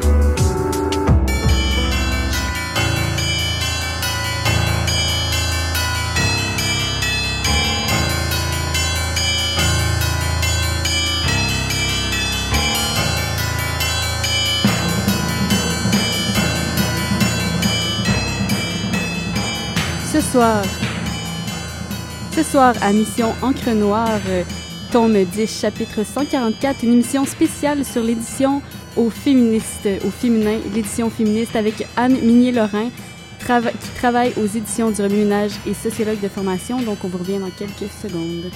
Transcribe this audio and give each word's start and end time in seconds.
Ce 20.12 20.20
soir, 20.20 20.62
ce 22.34 22.42
soir 22.42 22.74
à 22.80 22.92
Mission 22.92 23.34
Encre 23.42 23.70
Noire, 23.74 24.20
euh, 24.28 24.42
tome 24.90 25.24
10, 25.24 25.60
chapitre 25.60 26.04
144, 26.04 26.82
une 26.84 26.94
émission 26.94 27.24
spéciale 27.24 27.84
sur 27.84 28.02
l'édition 28.02 28.62
au 28.96 29.10
féministe, 29.10 29.88
au 30.06 30.10
féminin, 30.10 30.58
l'édition 30.74 31.10
féministe 31.10 31.56
avec 31.56 31.86
Anne 31.96 32.18
Minier-Lorrain, 32.20 32.90
trava- 33.40 33.72
qui 33.72 33.88
travaille 33.96 34.32
aux 34.36 34.46
éditions 34.46 34.90
du 34.90 35.02
Remue-Ménage 35.02 35.52
et 35.66 35.74
sociologue 35.74 36.20
de 36.20 36.28
formation. 36.28 36.80
Donc, 36.80 36.98
on 37.04 37.08
vous 37.08 37.18
revient 37.18 37.38
dans 37.38 37.50
quelques 37.50 37.90
secondes. 38.02 38.50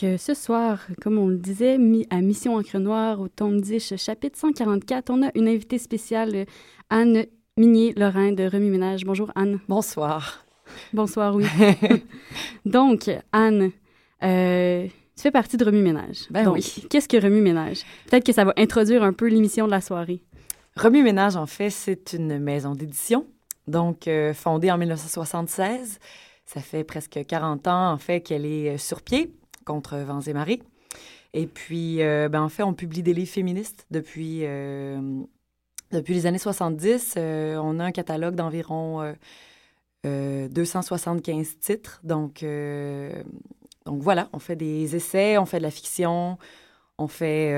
Donc, 0.00 0.04
euh, 0.12 0.16
ce 0.18 0.32
soir, 0.34 0.78
comme 1.02 1.18
on 1.18 1.26
le 1.26 1.38
disait, 1.38 1.76
mi- 1.76 2.06
à 2.10 2.20
Mission 2.20 2.54
Encre 2.56 2.78
Noire, 2.78 3.20
au 3.20 3.26
tome 3.26 3.60
10, 3.60 3.96
chapitre 3.96 4.38
144, 4.38 5.10
on 5.10 5.26
a 5.26 5.30
une 5.34 5.48
invitée 5.48 5.78
spéciale, 5.78 6.46
Anne 6.88 7.24
Minier-Lorrain 7.56 8.30
de 8.30 8.44
Remue 8.44 8.70
Ménage. 8.70 9.04
Bonjour, 9.04 9.32
Anne. 9.34 9.58
Bonsoir. 9.68 10.44
Bonsoir, 10.92 11.34
oui. 11.34 11.46
Donc, 12.64 13.10
Anne, 13.32 13.72
euh, 14.22 14.86
tu 15.16 15.22
fais 15.22 15.30
partie 15.32 15.56
de 15.56 15.64
Remue 15.64 15.82
Ménage. 15.82 16.26
Ben 16.30 16.44
Donc, 16.44 16.54
oui. 16.56 16.84
Qu'est-ce 16.88 17.08
que 17.08 17.16
Remue 17.20 17.40
Ménage? 17.40 17.80
Peut-être 18.08 18.24
que 18.24 18.32
ça 18.32 18.44
va 18.44 18.52
introduire 18.56 19.02
un 19.02 19.12
peu 19.12 19.26
l'émission 19.26 19.66
de 19.66 19.72
la 19.72 19.80
soirée. 19.80 20.22
Remue 20.76 21.02
Ménage, 21.02 21.34
en 21.34 21.46
fait, 21.46 21.70
c'est 21.70 22.12
une 22.12 22.38
maison 22.38 22.72
d'édition, 22.76 23.26
donc 23.66 24.06
euh, 24.06 24.32
fondée 24.32 24.70
en 24.70 24.78
1976. 24.78 25.98
Ça 26.44 26.60
fait 26.60 26.84
presque 26.84 27.18
40 27.26 27.66
ans, 27.66 27.90
en 27.92 27.98
fait, 27.98 28.20
qu'elle 28.20 28.46
est 28.46 28.74
euh, 28.74 28.78
sur 28.78 29.02
pied 29.02 29.32
contre 29.68 29.98
vents 29.98 30.22
et 30.22 30.32
marées. 30.32 30.62
Et 31.34 31.46
puis, 31.46 32.02
euh, 32.02 32.28
ben, 32.28 32.42
en 32.42 32.48
fait, 32.48 32.62
on 32.62 32.72
publie 32.72 33.02
des 33.02 33.12
livres 33.12 33.30
féministes 33.30 33.86
depuis, 33.90 34.40
euh, 34.42 34.98
depuis 35.92 36.14
les 36.14 36.26
années 36.26 36.38
70. 36.38 37.14
Euh, 37.16 37.56
on 37.62 37.78
a 37.78 37.84
un 37.84 37.92
catalogue 37.92 38.34
d'environ 38.34 39.02
euh, 39.02 39.12
euh, 40.06 40.48
275 40.48 41.58
titres. 41.58 42.00
Donc, 42.02 42.44
donc 43.84 44.02
voilà, 44.02 44.28
on 44.32 44.38
fait 44.38 44.56
des 44.56 44.96
essais, 44.96 45.36
on 45.36 45.44
fait 45.44 45.58
de 45.58 45.64
la 45.64 45.70
fiction, 45.70 46.38
on 46.96 47.08
fait, 47.08 47.54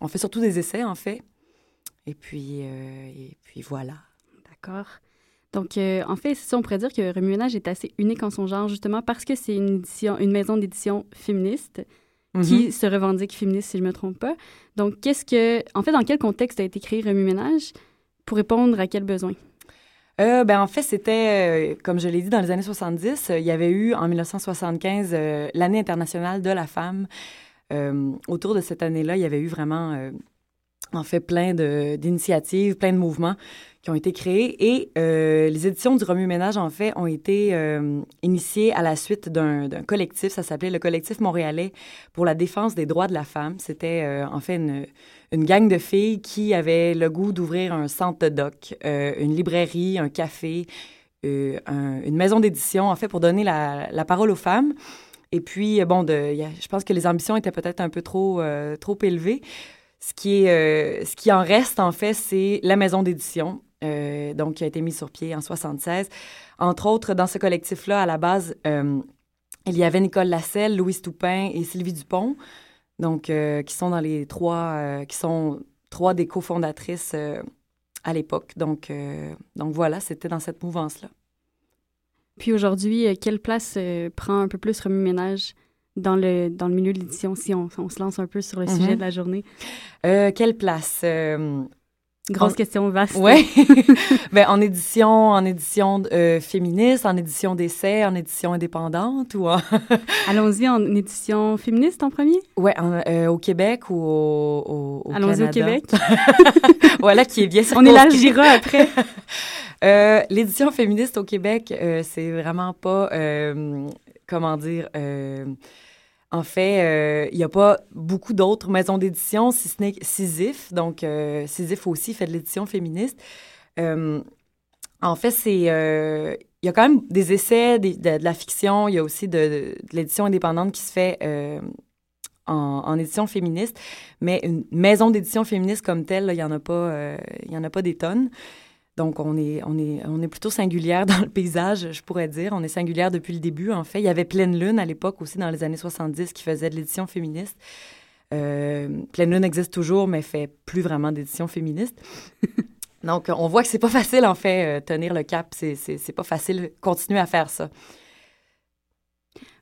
on 0.00 0.08
fait 0.08 0.18
surtout 0.18 0.40
des 0.40 0.58
essais, 0.58 0.82
en 0.82 0.94
fait. 0.94 1.22
Et 2.06 2.14
puis, 2.14 2.60
et 2.60 3.36
puis 3.42 3.60
voilà. 3.60 3.94
D'accord. 4.48 4.86
Donc, 5.52 5.76
euh, 5.76 6.02
en 6.08 6.16
fait, 6.16 6.34
ça, 6.34 6.56
on 6.56 6.62
pourrait 6.62 6.78
dire 6.78 6.92
que 6.92 7.14
Remue 7.14 7.28
Ménage 7.30 7.54
est 7.54 7.68
assez 7.68 7.92
unique 7.98 8.22
en 8.22 8.30
son 8.30 8.46
genre, 8.46 8.68
justement 8.68 9.02
parce 9.02 9.24
que 9.24 9.34
c'est 9.34 9.54
une, 9.54 9.76
édition- 9.80 10.18
une 10.18 10.32
maison 10.32 10.56
d'édition 10.56 11.04
féministe 11.14 11.84
qui 12.42 12.64
Mhm. 12.66 12.70
se 12.70 12.86
revendique 12.86 13.34
féministe, 13.34 13.70
si 13.72 13.76
je 13.78 13.82
ne 13.82 13.88
me 13.88 13.92
trompe 13.92 14.18
pas. 14.18 14.34
Donc, 14.76 15.00
qu'est-ce 15.00 15.24
que. 15.26 15.62
En 15.78 15.82
fait, 15.82 15.92
dans 15.92 16.02
quel 16.02 16.18
contexte 16.18 16.58
a 16.60 16.62
été 16.62 16.80
créé 16.80 17.02
Remue 17.02 17.24
Ménage 17.24 17.74
pour 18.24 18.38
répondre 18.38 18.80
à 18.80 18.86
quel 18.86 19.04
besoin? 19.04 19.32
Euh, 20.20 20.42
ben, 20.44 20.60
en 20.60 20.66
fait, 20.66 20.80
c'était, 20.82 21.72
euh, 21.72 21.74
comme 21.82 21.98
je 22.00 22.08
l'ai 22.08 22.22
dit, 22.22 22.30
dans 22.30 22.40
les 22.40 22.50
années 22.50 22.62
70, 22.62 23.28
euh, 23.30 23.38
il 23.38 23.44
y 23.44 23.50
avait 23.50 23.70
eu 23.70 23.92
en 23.94 24.08
1975 24.08 25.10
euh, 25.12 25.48
l'année 25.52 25.78
internationale 25.80 26.40
de 26.40 26.50
la 26.50 26.66
femme. 26.66 27.06
Autour 28.28 28.54
de 28.54 28.60
cette 28.60 28.82
année-là, 28.82 29.16
il 29.16 29.20
y 29.20 29.24
avait 29.24 29.40
eu 29.40 29.46
vraiment 29.46 30.10
en 30.94 31.04
fait 31.04 31.20
plein 31.20 31.54
d'initiatives, 31.54 32.76
plein 32.76 32.92
de 32.92 32.98
mouvements 32.98 33.36
qui 33.82 33.90
ont 33.90 33.94
été 33.94 34.12
créés. 34.12 34.64
Et 34.64 34.90
euh, 34.96 35.50
les 35.50 35.66
éditions 35.66 35.96
du 35.96 36.04
Remue-Ménage, 36.04 36.56
en 36.56 36.70
fait, 36.70 36.92
ont 36.96 37.06
été 37.06 37.52
euh, 37.52 38.00
initiées 38.22 38.72
à 38.72 38.80
la 38.80 38.94
suite 38.94 39.28
d'un 39.28 39.68
collectif. 39.86 40.32
Ça 40.32 40.44
s'appelait 40.44 40.70
le 40.70 40.78
Collectif 40.78 41.20
montréalais 41.20 41.72
pour 42.12 42.24
la 42.24 42.34
défense 42.34 42.76
des 42.76 42.86
droits 42.86 43.08
de 43.08 43.12
la 43.12 43.24
femme. 43.24 43.56
C'était, 43.58 44.02
euh, 44.04 44.26
en 44.26 44.38
fait, 44.38 44.54
une, 44.54 44.86
gang 45.44 45.68
de 45.68 45.78
filles 45.78 46.20
qui 46.20 46.54
avaient 46.54 46.94
le 46.94 47.10
goût 47.10 47.32
d'ouvrir 47.32 47.74
un 47.74 47.88
centre 47.88 48.20
de 48.20 48.28
doc, 48.28 48.76
une 48.84 49.34
librairie, 49.34 49.98
un 49.98 50.08
café, 50.08 50.66
une 51.24 52.16
maison 52.16 52.38
d'édition, 52.38 52.84
en 52.90 52.96
fait, 52.96 53.08
pour 53.08 53.20
donner 53.20 53.42
la, 53.42 53.88
la, 53.90 54.04
parole 54.04 54.30
aux 54.30 54.36
femmes. 54.36 54.74
Et 55.32 55.40
puis, 55.40 55.82
bon, 55.86 56.06
je 56.06 56.68
pense 56.68 56.84
que 56.84 56.92
les 56.92 57.06
ambitions 57.06 57.34
étaient 57.34 57.50
peut-être 57.50 57.80
un 57.80 57.88
peu 57.88 58.02
trop, 58.02 58.42
trop 58.78 58.98
élevées. 59.02 59.40
Ce 60.04 60.12
qui, 60.14 60.44
est, 60.44 61.04
ce 61.04 61.14
qui 61.14 61.30
en 61.30 61.42
reste, 61.42 61.78
en 61.78 61.92
fait, 61.92 62.12
c'est 62.12 62.58
la 62.64 62.74
maison 62.74 63.04
d'édition 63.04 63.62
euh, 63.82 64.32
donc 64.34 64.54
qui 64.54 64.64
a 64.64 64.66
été 64.66 64.80
mis 64.80 64.92
sur 64.92 65.10
pied 65.10 65.34
en 65.34 65.40
76. 65.40 66.08
Entre 66.58 66.86
autres, 66.86 67.14
dans 67.14 67.26
ce 67.26 67.38
collectif-là, 67.38 68.02
à 68.02 68.06
la 68.06 68.16
base, 68.16 68.54
euh, 68.66 69.00
il 69.66 69.76
y 69.76 69.82
avait 69.82 70.00
Nicole 70.00 70.28
Lasselle, 70.28 70.76
Louise 70.76 71.02
Toupin 71.02 71.50
et 71.52 71.64
Sylvie 71.64 71.92
Dupont, 71.92 72.36
donc 72.98 73.28
euh, 73.28 73.62
qui 73.62 73.74
sont 73.74 73.90
dans 73.90 74.00
les 74.00 74.26
trois, 74.26 75.04
qui 75.06 75.16
sont 75.16 75.60
trois 75.90 76.14
des 76.14 76.26
cofondatrices 76.26 77.14
à 78.04 78.12
l'époque. 78.12 78.52
Donc, 78.56 78.92
donc 79.56 79.74
voilà, 79.74 80.00
c'était 80.00 80.28
dans 80.28 80.40
cette 80.40 80.62
mouvance-là. 80.62 81.08
Puis 82.38 82.52
aujourd'hui, 82.52 83.18
quelle 83.18 83.40
place 83.40 83.78
prend 84.16 84.40
un 84.40 84.48
peu 84.48 84.58
plus 84.58 84.80
remue-ménage 84.80 85.54
dans 85.96 86.16
le, 86.16 86.48
dans 86.48 86.68
le 86.68 86.74
milieu 86.74 86.92
de 86.92 87.00
l'édition, 87.00 87.34
si 87.34 87.54
on, 87.54 87.68
on, 87.78 87.88
se 87.88 87.98
lance 88.00 88.18
un 88.18 88.26
peu 88.26 88.40
sur 88.40 88.60
le 88.60 88.66
sujet 88.66 88.90
mhm. 88.90 88.96
de 88.96 89.00
la 89.00 89.10
journée? 89.10 89.44
quelle 90.02 90.56
place? 90.56 91.04
Grosse 92.30 92.54
question 92.54 92.88
vaste. 92.88 93.16
Oui. 93.18 93.48
ben, 94.32 94.46
en 94.48 94.60
édition, 94.60 95.08
en 95.08 95.44
édition 95.44 96.04
euh, 96.12 96.38
féministe, 96.38 97.04
en 97.04 97.16
édition 97.16 97.56
d'essai, 97.56 98.04
en 98.04 98.14
édition 98.14 98.52
indépendante 98.52 99.34
ou 99.34 99.48
Allons-y 100.28 100.68
en 100.68 100.94
édition 100.94 101.56
féministe 101.56 102.04
en 102.04 102.10
premier? 102.10 102.38
Oui, 102.56 102.70
euh, 103.08 103.26
au 103.26 103.38
Québec 103.38 103.90
ou 103.90 103.96
au, 103.96 105.02
au, 105.04 105.12
Allons-y 105.12 105.42
au 105.42 105.48
Québec. 105.48 105.82
voilà, 107.00 107.24
qui 107.24 107.42
est 107.42 107.48
bien 107.48 107.64
On 107.74 107.84
élargira 107.84 108.42
après. 108.42 108.88
euh, 109.82 110.22
L'édition 110.30 110.70
féministe 110.70 111.16
au 111.16 111.24
Québec, 111.24 111.74
euh, 111.76 112.04
c'est 112.04 112.30
vraiment 112.30 112.72
pas, 112.72 113.10
comment 114.26 114.56
dire 114.56 114.88
en 116.32 116.42
fait, 116.42 116.80
euh, 116.82 117.28
il 117.30 117.36
n'y 117.36 117.44
a 117.44 117.48
pas 117.50 117.78
beaucoup 117.94 118.32
d'autres 118.32 118.70
maisons 118.70 118.96
d'édition, 118.96 119.50
si 119.50 119.68
ce 119.68 119.82
n'est 119.82 119.94
Sisyphe. 120.00 120.72
Donc, 120.72 121.04
euh, 121.04 121.46
Sisyphe 121.46 121.86
aussi 121.86 122.14
fait 122.14 122.26
de 122.26 122.32
l'édition 122.32 122.64
féministe. 122.64 123.22
Euh, 123.78 124.22
en 125.02 125.14
fait, 125.14 125.30
c'est... 125.30 125.52
il 125.52 126.66
y 126.66 126.68
a 126.68 126.72
quand 126.72 126.88
même 126.88 127.02
des 127.10 127.34
essais, 127.34 127.78
de, 127.78 128.24
la 128.24 128.32
fiction. 128.32 128.88
Il 128.88 128.94
y 128.94 128.98
a 128.98 129.04
aussi 129.04 129.28
de, 129.28 129.74
l'édition 129.92 130.24
indépendante 130.24 130.72
qui 130.72 130.80
se 130.80 130.92
fait 130.92 131.18
en, 132.46 132.98
édition 132.98 133.26
féministe. 133.26 133.78
Mais 134.22 134.40
une 134.42 134.64
maison 134.70 135.10
d'édition 135.10 135.44
féministe 135.44 135.84
comme 135.84 136.06
telle, 136.06 136.30
il 136.30 136.36
n'y 136.36 136.42
en 136.42 136.50
a 136.50 137.70
pas 137.70 137.82
des 137.82 137.94
tonnes. 137.94 138.30
Donc, 139.02 139.18
on 139.18 139.36
est, 139.36 139.60
on, 139.64 139.76
est, 139.78 140.00
on 140.06 140.22
est 140.22 140.28
plutôt 140.28 140.48
singulière 140.48 141.06
dans 141.12 141.18
le 141.18 141.28
paysage, 141.28 141.90
je 141.90 142.02
pourrais 142.02 142.28
dire. 142.28 142.52
On 142.52 142.62
est 142.62 142.68
singulière 142.68 143.10
depuis 143.10 143.32
le 143.32 143.40
début, 143.40 143.72
en 143.72 143.82
fait. 143.82 143.98
Il 143.98 144.04
y 144.04 144.08
avait 144.08 144.24
Pleine 144.24 144.56
Lune 144.56 144.78
à 144.78 144.84
l'époque 144.84 145.20
aussi, 145.20 145.38
dans 145.38 145.50
les 145.50 145.64
années 145.64 145.76
70, 145.76 146.32
qui 146.32 146.44
faisait 146.44 146.70
de 146.70 146.76
l'édition 146.76 147.08
féministe. 147.08 147.58
Euh, 148.32 148.88
Pleine 149.10 149.32
Lune 149.32 149.42
existe 149.42 149.72
toujours, 149.72 150.06
mais 150.06 150.22
fait 150.22 150.48
plus 150.66 150.82
vraiment 150.82 151.10
d'édition 151.10 151.48
féministe. 151.48 152.00
Donc, 153.02 153.28
on 153.28 153.48
voit 153.48 153.64
que 153.64 153.68
c'est 153.68 153.80
pas 153.80 153.88
facile, 153.88 154.24
en 154.24 154.36
fait, 154.36 154.78
euh, 154.78 154.80
tenir 154.80 155.12
le 155.12 155.24
cap. 155.24 155.52
C'est 155.52 156.14
pas 156.14 156.22
facile 156.22 156.70
continuer 156.80 157.18
à 157.18 157.26
faire 157.26 157.50
ça. 157.50 157.70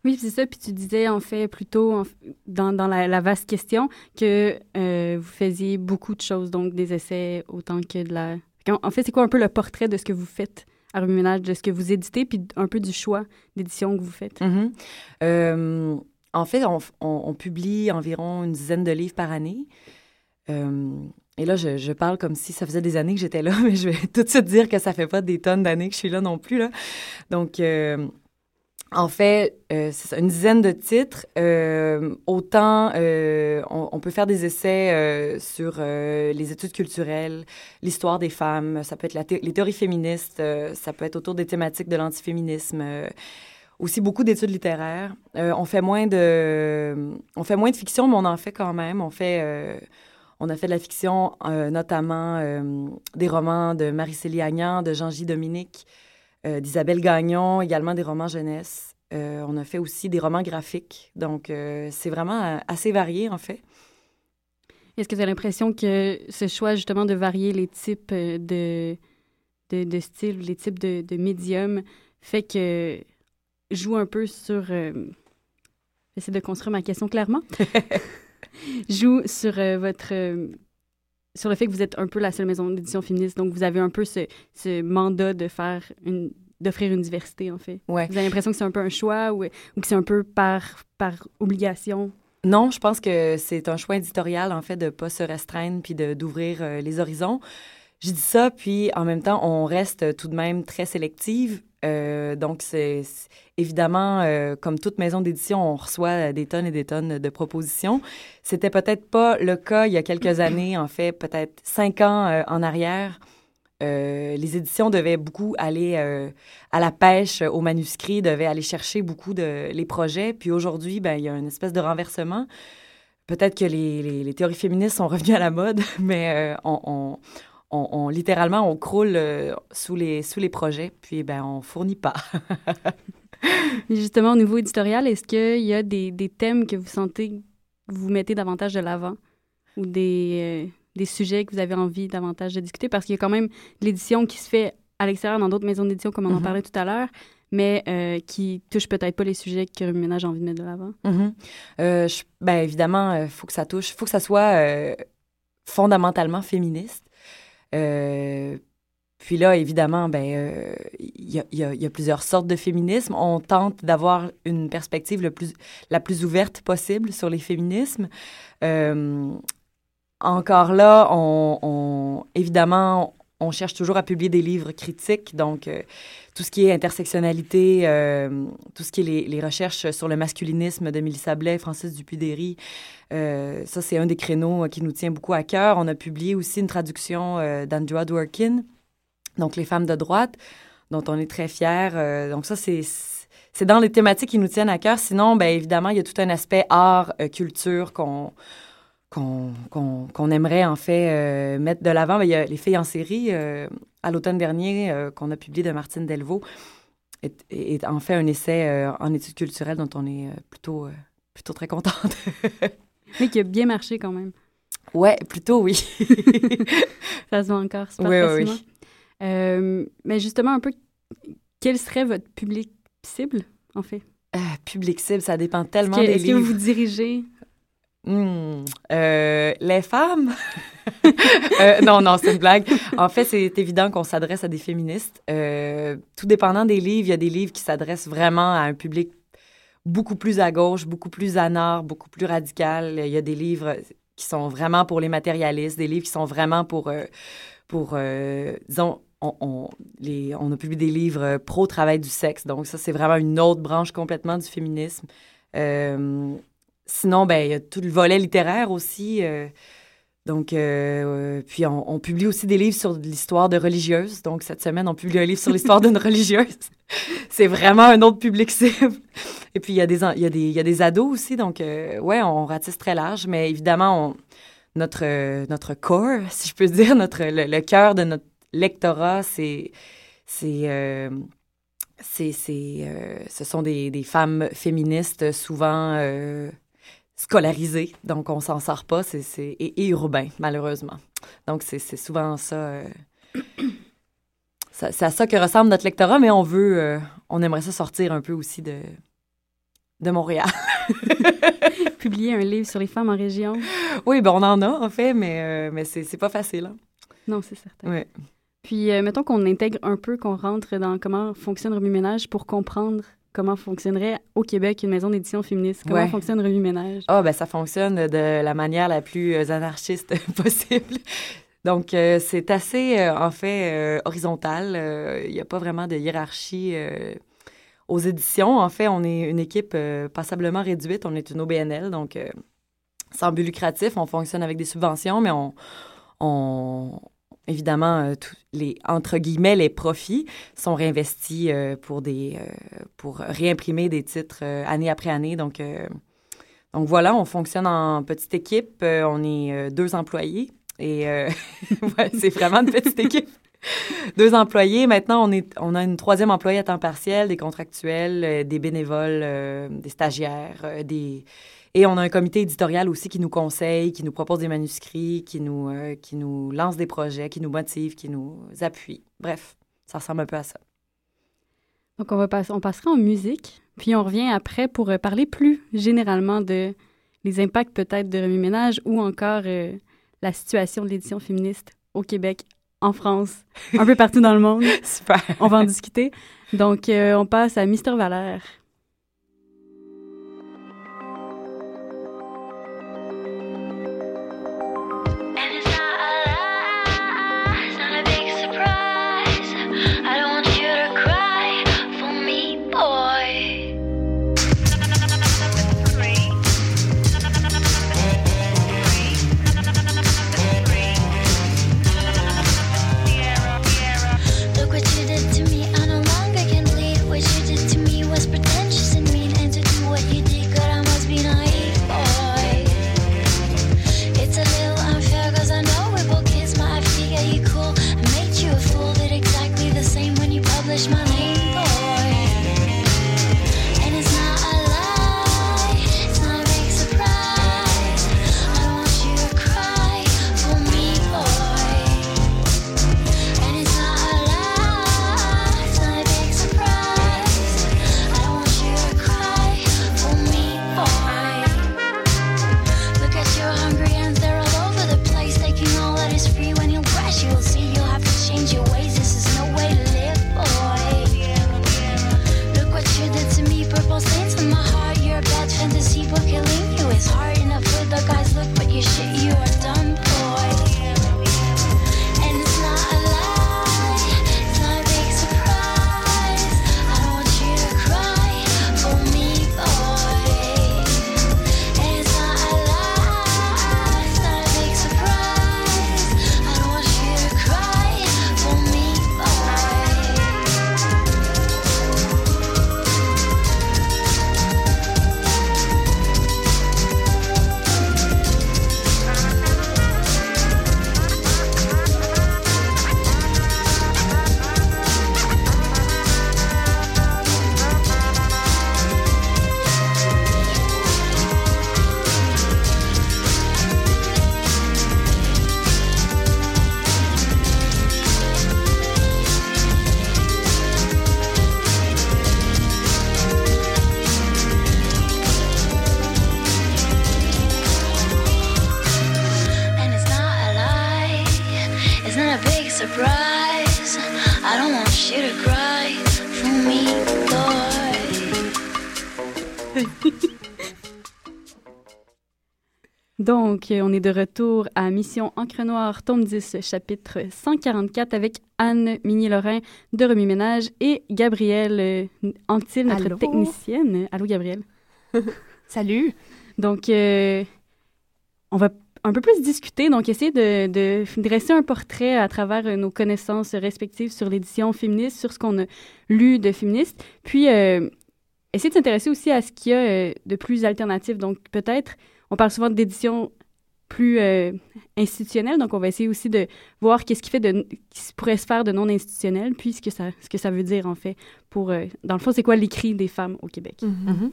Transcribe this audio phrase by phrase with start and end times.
[0.05, 0.47] Oui, c'est ça.
[0.47, 2.03] Puis tu disais, en fait, plutôt
[2.47, 3.89] dans, dans la, vaste question,
[4.19, 8.37] que euh, vous faisiez beaucoup de choses, donc des essais autant que de la
[8.69, 11.43] en fait, c'est quoi un peu le portrait de ce que vous faites à Remue-Ménage,
[11.43, 13.25] de ce que vous éditez, puis un peu du choix
[13.57, 14.41] d'édition que vous faites?
[14.41, 14.73] Mm-hmm.
[15.23, 15.97] Euh,
[16.33, 16.63] en fait,
[17.01, 19.67] on, publie environ une dizaine de livres par année.
[20.49, 20.93] Euh,
[21.39, 23.89] et là, je, parle comme si ça faisait des années que j'étais là, mais je
[23.89, 26.09] vais tout de suite dire que ça fait pas des tonnes d'années que je suis
[26.09, 26.59] là non plus.
[26.59, 26.71] Là.
[27.31, 28.09] Donc, euh,
[28.93, 31.25] en fait, euh, c'est une dizaine de titres.
[31.39, 37.45] Euh, autant euh, on, peut faire des essais sur les études culturelles,
[37.83, 40.43] l'histoire des femmes, ça peut être les théories féministes,
[40.75, 42.83] ça peut être autour des thématiques de l'antiféminisme.
[43.79, 45.15] aussi beaucoup d'études littéraires.
[45.35, 49.01] on fait moins de, on fait moins de fiction, mais on en fait quand même.
[49.01, 49.81] On fait,
[50.41, 52.43] on a fait de la fiction, notamment
[53.15, 55.27] des romans de Marie-Célie Agnan, de Jean-J.
[55.27, 55.87] Dominique.
[56.47, 58.95] Euh, d'Isabelle Gagnon, également des romans jeunesse.
[59.13, 61.13] Euh, on a fait aussi des romans graphiques.
[61.15, 63.61] Donc, euh, c'est vraiment assez varié, en fait.
[64.97, 68.97] Est-ce que tu as l'impression que ce choix, justement, de varier les types de,
[69.69, 71.83] de, de styles, les types de, de médiums,
[72.23, 73.01] fait que
[73.71, 74.65] joue un peu sur...
[76.17, 77.43] J'essaie de construire ma question clairement.
[78.89, 80.13] joue sur votre
[81.37, 83.63] sur le fait que vous êtes un peu la seule maison d'édition féministe, donc vous
[83.63, 87.81] avez un peu ce, ce mandat de faire une d'offrir une diversité, en fait.
[87.89, 88.07] Ouais.
[88.11, 90.23] Vous avez l'impression que c'est un peu un choix ou, ou que c'est un peu
[90.23, 90.63] par,
[90.99, 92.11] par obligation?
[92.45, 95.83] Non, je pense que c'est un choix éditorial, en fait, de ne pas se restreindre
[95.83, 97.41] puis d'ouvrir euh, les horizons.
[98.01, 101.63] Je dis ça, puis en même temps, on reste tout de même très sélective.
[101.85, 103.03] Euh, donc, c'est
[103.57, 108.01] évidemment, euh, comme toute maison d'édition, on reçoit des tonnes et des tonnes de propositions.
[108.43, 112.27] C'était peut-être pas le cas il y a quelques années, en fait, peut-être cinq ans
[112.27, 113.21] euh, en arrière.
[113.81, 115.97] les éditions devaient beaucoup aller
[116.71, 120.35] à la pêche aux manuscrits, devaient aller chercher beaucoup de les projets.
[120.35, 122.47] Puis aujourd'hui, ben, il y a une espèce de renversement.
[123.27, 127.19] Peut-être que les, les, théories féministes sont revenues à la mode, mais on, on,
[128.11, 132.15] littéralement, on croule euh, sous, les, sous les projets, puis ben, on fournit pas.
[133.91, 137.95] Justement, au niveau éditorial, est-ce qu'il y a des, des, thèmes que vous sentez que
[137.95, 139.17] vous mettez davantage de l'avant?
[139.77, 142.89] Ou des, euh, des sujets que vous avez envie davantage de discuter?
[142.89, 143.49] Parce qu'il y a quand même
[143.81, 146.43] l'édition qui se fait à l'extérieur dans d'autres maisons d'édition, comme on en mm-hmm.
[146.43, 147.09] parlait tout à l'heure,
[147.53, 150.61] mais euh, qui touche peut-être pas les sujets que le ménage a envie de mettre
[150.61, 150.93] de l'avant.
[151.05, 152.25] Mm-hmm.
[152.41, 154.97] ben, évidemment, il faut que ça touche, il faut que ça soit
[155.65, 157.10] fondamentalement féministe.
[157.75, 158.59] Euh,
[159.19, 163.15] puis là, évidemment, ben, il y, y, a plusieurs sortes de féminisme.
[163.15, 165.53] On tente d'avoir une perspective le plus,
[165.91, 168.09] la plus ouverte possible sur les féminismes.
[168.65, 169.35] Euh,
[170.21, 175.83] encore là, on, évidemment, on cherche toujours à publier des livres critiques, donc euh,
[176.35, 180.91] tout ce qui est intersectionnalité, euh, tout ce qui est les, recherches sur le masculinisme
[180.91, 182.57] de Mélissa Blais, Francis Dupuy-Derry,
[183.13, 185.79] euh, ça c'est un des créneaux qui nous tient beaucoup à cœur.
[185.79, 188.63] On a publié aussi une traduction d'Andrew Dworkin,
[189.39, 190.35] donc Les femmes de droite,
[190.91, 192.29] dont on est très fiers.
[192.31, 192.83] donc ça c'est
[193.53, 194.99] c'est dans les thématiques qui nous tiennent à cœur.
[194.99, 198.33] Sinon, bien évidemment, il y a tout un aspect art, culture qu'on
[199.11, 202.19] qu'on aimerait en fait euh, mettre de l'avant.
[202.19, 203.69] Ben, il y a Les filles en série, euh,
[204.03, 206.41] à l'automne dernier, euh, qu'on a publié de Martine Delvaux,
[207.23, 210.89] est, en fait un essai en études culturelles dont on est plutôt,
[211.35, 212.17] plutôt très contente.
[213.21, 214.33] Mais qui a bien marché quand même.
[214.95, 215.75] Ouais, plutôt oui.
[217.31, 218.55] Ça se voit encore super oui, facilement.
[219.21, 219.89] Oui.
[220.05, 220.73] mais justement, un peu,
[221.61, 222.71] quel serait votre public
[223.05, 223.43] cible,
[223.75, 224.03] en fait?
[224.65, 226.17] public cible, ça dépend tellement des livres.
[226.17, 227.25] Est-ce que vous vous dirigez
[228.09, 230.35] Euh, les femmes?
[231.61, 232.67] Euh, non, non, c'est une blague.
[232.97, 235.23] En fait, c'est évident qu'on s'adresse à des féministes.
[235.31, 238.75] Euh, tout dépendant des livres, il y a des livres qui s'adressent vraiment à un
[238.75, 239.11] public
[239.85, 242.99] beaucoup plus à gauche, beaucoup plus anard, beaucoup plus radical.
[242.99, 243.77] Il y a des livres
[244.17, 246.91] qui sont vraiment pour les matérialistes, des livres qui sont vraiment pour,
[247.69, 247.97] pour
[248.69, 249.69] disons, on
[250.53, 252.47] a publié des livres pro-travail du sexe.
[252.47, 255.07] Donc ça, c'est vraiment une autre branche complètement du féminisme.
[256.93, 259.23] Sinon, ben, il y a tout le volet littéraire aussi.
[259.23, 259.47] Euh,
[260.27, 264.23] donc, euh, euh, puis on, publie aussi des livres sur l'histoire de religieuses.
[264.23, 266.59] Donc, cette semaine, on publie un livre sur l'histoire d'une religieuse.
[267.31, 268.93] C'est vraiment un autre public cible.
[269.55, 271.11] Et puis, il y, a des, il, y a des, il y a des ados
[271.13, 271.37] aussi.
[271.37, 273.27] Donc, ouais, on ratisse très large.
[273.29, 274.17] Mais évidemment,
[274.75, 279.71] notre, notre core, si je peux dire, notre, le, cœur de notre lectorat, c'est...
[280.27, 281.11] c'est
[282.03, 285.99] c'est, ce sont des, des, femmes féministes souvent
[287.21, 290.97] scolarisé, donc on s'en sort pas, c'est, et, urbain, malheureusement.
[291.47, 292.85] Donc c'est, souvent euh,
[294.73, 296.99] ça, C'est à ça que ressemble notre lectorat, mais on veut, euh,
[297.29, 298.81] on aimerait ça sortir un peu aussi de,
[300.01, 300.49] de Montréal.
[301.99, 303.53] Publier un livre sur les femmes en région.
[304.07, 306.67] Oui, ben on en a, en fait, mais, euh, mais c'est, pas facile.
[306.73, 306.77] Hein.
[307.29, 308.03] Non, c'est certain.
[308.63, 313.05] Puis, mettons qu'on intègre un peu, qu'on rentre dans comment fonctionne Remue Ménage pour comprendre
[313.33, 315.85] comment fonctionnerait au Québec une maison d'édition féministe?
[315.87, 317.05] Comment fonctionne Revue Ménage?
[317.09, 320.97] Ah, ben ça fonctionne de la manière la plus euh, anarchiste possible.
[321.65, 325.25] Donc, euh, c'est assez, euh, en fait, horizontal.
[325.27, 326.75] Il n'y a pas vraiment de hiérarchie
[327.89, 328.59] aux éditions.
[328.59, 329.77] En fait, on est une équipe
[330.15, 331.05] passablement réduite.
[331.07, 332.19] On est une OBNL, donc
[333.13, 333.97] sans but lucratif.
[333.97, 335.55] On fonctionne avec des subventions, mais on,
[336.21, 336.99] on,
[337.51, 338.15] évidemment, euh,
[338.53, 344.45] les, entre guillemets, les profits sont réinvestis euh, pour, des, euh, pour réimprimer des titres
[344.45, 345.37] année après année.
[345.37, 345.61] Donc,
[346.73, 348.83] donc voilà, on fonctionne en petite équipe.
[348.83, 351.05] on est deux employés et
[352.19, 353.29] c'est vraiment une petite équipe.
[354.17, 354.87] deux employés.
[354.87, 359.71] Maintenant, on, est, on a une troisième employée à temps partiel, des contractuels, des bénévoles,
[359.71, 361.25] des stagiaires, des
[361.75, 365.25] et on a un comité éditorial aussi qui nous conseille, qui nous propose des manuscrits,
[365.25, 369.05] qui nous, euh, qui nous lance des projets, qui nous motive, qui nous appuie.
[369.21, 370.59] Bref, ça ressemble un peu à ça.
[371.99, 375.27] Donc, on, va passer, on passera en musique, puis on revient après pour euh, parler
[375.27, 376.75] plus généralement de
[377.23, 379.73] les impacts peut-être de Remue Ménage ou encore euh,
[380.23, 382.47] la situation de l'édition féministe au Québec,
[382.81, 383.45] en France,
[383.79, 384.65] un peu partout dans le monde.
[384.83, 385.23] Super.
[385.39, 386.13] On va en discuter.
[386.55, 388.43] Donc, on passe à Mister Valère.
[543.73, 549.61] On est de retour à Mission Encre Noire, tome 10, chapitre 144, avec Anne Migny-Lorrain
[549.93, 553.17] de Remue Ménage et Gabrielle euh, Anctil, notre Allô?
[553.17, 554.09] technicienne.
[554.11, 554.63] Allô, Gabrielle.
[555.69, 556.13] Salut.
[556.59, 557.45] Donc, euh,
[558.51, 558.71] on va
[559.05, 562.91] un peu plus discuter, donc essayer de, de dresser un portrait à travers euh, nos
[562.91, 565.67] connaissances respectives sur l'édition féministe, sur ce qu'on a
[566.09, 567.89] lu de féministe, puis euh,
[568.53, 571.19] essayer de s'intéresser aussi à ce qu'il y a de plus alternatif.
[571.19, 571.95] Donc, peut-être,
[572.31, 573.31] on parle souvent d'édition
[573.91, 574.53] plus euh,
[574.97, 576.47] institutionnelle, donc on va essayer aussi de
[576.81, 579.91] voir qu'est-ce qui fait de, qui pourrait se faire de non institutionnel, puis ce que
[579.91, 581.17] ça, ce que ça veut dire en fait
[581.51, 583.83] pour, euh, dans le fond, c'est quoi l'écrit des femmes au Québec.
[583.83, 584.31] Mhm.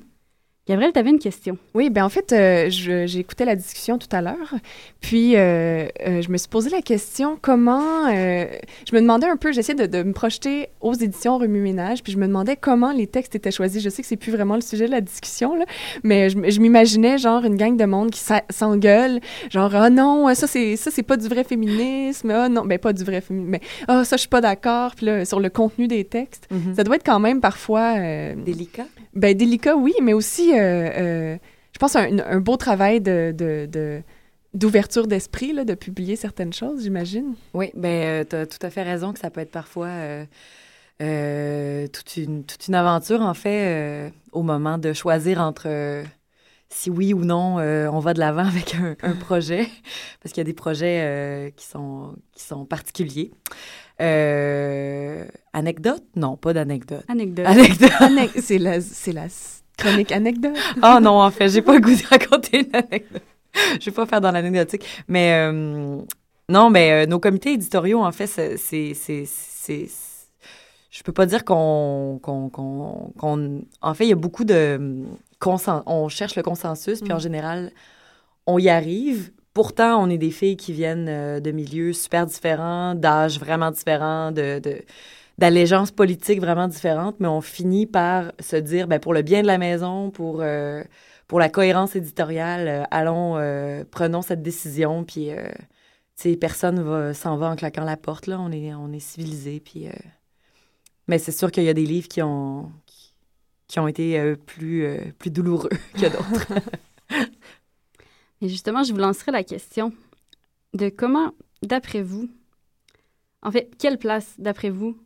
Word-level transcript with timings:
Gabrielle, 0.68 0.92
tu 0.92 1.00
avais 1.00 1.10
une 1.12 1.20
question. 1.20 1.58
Oui, 1.74 1.90
ben 1.90 2.04
en 2.04 2.10
fait, 2.10 2.34
euh, 2.34 3.08
écouté 3.18 3.46
la 3.46 3.56
discussion 3.56 3.98
tout 3.98 4.08
à 4.12 4.22
l'heure, 4.22 4.54
puis 5.00 5.36
euh, 5.38 5.88
euh, 6.06 6.22
je 6.22 6.30
me 6.30 6.38
suis 6.38 6.50
posé 6.50 6.70
la 6.70 6.82
question 6.82 7.38
comment. 7.42 8.08
euh, 8.10 8.46
je 8.90 8.94
me 8.96 9.00
demandais 9.02 9.28
un 9.28 9.38
peu, 9.38 9.54
j'essayais 9.54 9.88
de, 9.88 9.98
de 9.98 10.04
me 10.04 10.12
projeter 10.12 10.68
aux 10.82 10.94
éditions 10.94 11.38
Remue 11.38 11.62
Ménage, 11.62 12.04
puis 12.04 12.12
je 12.12 12.18
me 12.18 12.28
demandais 12.28 12.58
comment 12.58 12.92
les 12.92 13.08
textes 13.08 13.34
étaient 13.36 13.52
choisis. 13.52 13.82
Je 13.82 13.90
sais 13.90 14.02
que 14.02 14.08
c'est 14.08 14.18
plus 14.18 14.32
vraiment 14.34 14.56
le 14.56 14.62
sujet 14.62 14.88
de 14.88 14.92
la 14.92 15.00
discussion, 15.02 15.56
là, 15.56 15.64
mais 16.04 16.30
je, 16.30 16.60
m'imaginais 16.60 17.18
genre 17.18 17.46
une 17.46 17.56
gang 17.56 17.78
de 17.78 17.86
monde 17.86 18.12
qui 18.12 18.22
s'engueule, 18.50 19.22
genre 19.50 19.74
ah 19.74 19.90
non, 19.90 20.34
ça 20.36 20.48
c'est 20.48 20.76
ça 20.76 20.92
c'est 20.92 21.04
pas 21.04 21.16
du 21.16 21.28
vrai 21.30 21.46
féminisme, 21.46 22.30
ah 22.32 22.50
non, 22.50 22.66
ben 22.66 22.78
pas 22.78 22.92
du 22.92 23.04
vrai 23.06 23.22
féminisme, 23.22 23.52
mais 23.52 23.62
ah 23.88 24.04
ça 24.04 24.18
je 24.18 24.22
suis 24.22 24.30
pas 24.30 24.42
d'accord, 24.42 24.96
puis 24.96 25.06
là 25.06 25.24
sur 25.24 25.40
le 25.40 25.50
contenu 25.50 25.88
des 25.88 26.04
textes, 26.04 26.46
Mhm. 26.52 26.76
ça 26.76 26.84
doit 26.84 26.96
être 26.98 27.06
quand 27.06 27.20
même 27.20 27.40
parfois. 27.42 27.96
euh, 27.98 28.36
Délicat. 28.36 28.86
Ben, 29.18 29.36
délicat, 29.36 29.75
oui, 29.75 29.94
mais 30.01 30.14
aussi, 30.14 30.53
euh, 30.53 30.58
euh, 30.62 31.38
je 31.74 31.80
pense, 31.80 31.96
un, 31.96 32.20
un 32.20 32.40
beau 32.40 32.56
travail 32.58 33.01
de, 33.01 33.34
de- 33.38 34.01
d'ouverture 34.53 35.08
d'esprit, 35.08 35.53
de 35.53 35.74
publier 35.75 36.16
certaines 36.16 36.53
choses, 36.53 36.84
j'imagine. 36.84 37.36
Oui, 37.53 37.72
ben, 37.75 38.25
tu 38.25 38.36
as 38.36 38.46
tout 38.46 38.66
à 38.66 38.70
fait 38.70 38.84
raison 38.84 39.14
que 39.14 39.20
ça 39.20 39.30
peut 39.30 39.42
être 39.42 39.51
parfois 39.51 39.88
euh, 39.88 40.25
euh, 41.01 41.88
toute, 41.88 42.18
une, 42.18 42.44
toute 42.44 42.68
une 42.68 42.75
aventure, 42.75 43.22
en 43.22 43.34
fait, 43.34 43.66
euh, 43.68 44.10
au 44.32 44.42
moment 44.44 44.77
de 44.77 44.94
choisir 44.94 45.40
entre 45.42 45.68
euh, 45.68 46.03
si 46.70 46.90
oui 46.90 47.14
ou 47.14 47.24
non 47.24 47.60
euh, 47.60 47.88
on 47.92 48.00
va 48.00 48.14
de 48.14 48.20
l'avant 48.20 48.46
avec 48.48 48.75
un, 48.75 48.96
un 49.03 49.14
projet, 49.14 49.68
parce 50.22 50.34
qu'il 50.34 50.42
y 50.42 50.46
a 50.46 50.46
des 50.46 50.53
projets 50.53 51.01
euh, 51.01 51.50
qui, 51.56 51.66
sont, 51.66 52.16
qui 52.34 52.44
sont 52.44 52.66
particuliers. 52.66 53.32
Anecdote? 55.57 56.03
Non, 56.15 56.37
pas 56.37 56.53
d'anecdote. 56.53 57.03
Anecdote. 57.07 57.46
Anecdote. 57.48 57.91
Anec- 58.00 58.39
c'est, 58.41 58.57
la, 58.59 58.79
c'est 58.81 59.11
la 59.13 59.25
chronique 59.77 60.11
anecdote. 60.11 60.55
Ah 60.81 61.00
non, 61.00 61.20
en 61.22 61.31
fait, 61.31 61.50
j'ai 61.50 61.61
pas 61.61 61.74
le 61.74 61.81
goût 61.81 61.96
de 61.96 62.07
raconter 62.07 62.59
une 62.67 62.75
anecdote. 62.75 63.22
Je 63.79 63.85
vais 63.85 63.91
pas 63.91 64.05
faire 64.05 64.22
dans 64.22 64.31
l'anecdotique. 64.31 64.83
Mais 65.07 65.33
euh, 65.33 65.98
non, 66.50 66.70
mais 66.70 66.91
euh, 66.91 67.05
nos 67.07 67.20
comités 67.20 67.53
éditoriaux, 67.53 68.01
en 68.03 68.11
fait, 68.11 68.27
c'est. 68.27 68.57
c'est, 68.57 68.93
c'est, 68.93 69.24
c'est- 69.25 69.87
je 70.89 71.03
peux 71.03 71.11
pas 71.11 71.25
dire 71.25 71.43
qu'on, 71.43 72.20
qu'on, 72.24 72.50
qu'on, 72.50 73.11
qu'on- 73.17 73.61
En 73.81 73.93
fait, 73.93 74.05
il 74.05 74.09
y 74.09 74.13
a 74.13 74.15
beaucoup 74.15 74.46
de. 74.46 74.79
consen- 75.41 75.83
On 75.85 76.07
cherche 76.07 76.35
le 76.35 76.43
consensus, 76.43 77.01
puis 77.01 77.11
en 77.13 77.17
Mm. 77.17 77.22
général, 77.22 77.72
on 78.46 78.57
y 78.59 78.70
arrive. 78.70 79.31
Pourtant, 79.53 80.01
on 80.03 80.09
est 80.09 80.17
des 80.20 80.29
filles 80.31 80.55
qui 80.55 80.72
viennent 80.72 81.07
euh, 81.09 81.39
de 81.39 81.51
milieux 81.51 81.91
super 81.93 82.25
différents, 82.27 82.93
d'âges 82.96 83.39
vraiment 83.39 83.72
différents, 83.72 84.31
de, 84.31 84.59
de, 84.59 84.81
d'allégeances 85.38 85.92
politiques 85.92 86.40
vraiment 86.40 86.68
différentes, 86.68 87.20
mais 87.20 87.28
on 87.28 87.42
finit 87.42 87.86
par 87.86 88.32
se 88.40 88.56
dire, 88.56 88.88
ben, 88.88 89.00
pour 89.00 89.14
le 89.14 89.22
bien 89.22 89.42
de 89.42 89.48
la 89.48 89.58
maison, 89.58 90.10
pour, 90.10 90.42
euh, 90.42 90.84
pour 91.28 91.40
la 91.40 91.50
cohérence 91.50 91.96
éditoriale, 91.96 92.68
euh, 92.68 92.84
allons, 92.90 93.38
euh, 93.38 93.84
prenons 93.90 94.22
cette 94.22 94.42
décision, 94.42 95.04
puis, 95.04 95.30
personne 96.40 96.82
va, 96.82 97.14
s'en 97.14 97.38
va 97.38 97.52
en 97.52 97.56
claquant 97.56 97.84
la 97.84 97.98
porte, 97.98 98.28
là, 98.28 98.40
on 98.40 98.52
est, 98.52 98.74
on 98.74 98.92
est 98.92 99.00
civilisés, 99.00 99.60
puis... 99.60 99.88
mais 101.08 101.20
c'est 101.20 101.32
sûr 101.32 101.52
qu'il 101.52 101.64
y 101.64 101.70
a 101.70 101.74
des 101.74 101.86
livres 101.86 102.08
qui 102.08 102.22
ont, 102.24 102.72
ont 103.78 103.88
été 103.88 104.36
plus, 104.36 104.88
plus 105.20 105.30
douloureux 105.30 105.70
que 105.94 106.08
d'autres. 106.08 106.54
Et 108.42 108.50
justement, 108.50 108.84
je 108.84 108.92
vous 108.92 109.00
lancerai 109.00 109.32
la 109.32 109.44
question 109.44 109.94
de 110.74 110.90
comment, 110.90 111.32
d'après 111.64 112.02
vous, 112.02 112.30
en 113.42 113.52
fait, 113.52 113.72
quelle 113.78 113.98
place, 113.98 114.36
d'après 114.38 114.70
vous, 114.70 114.98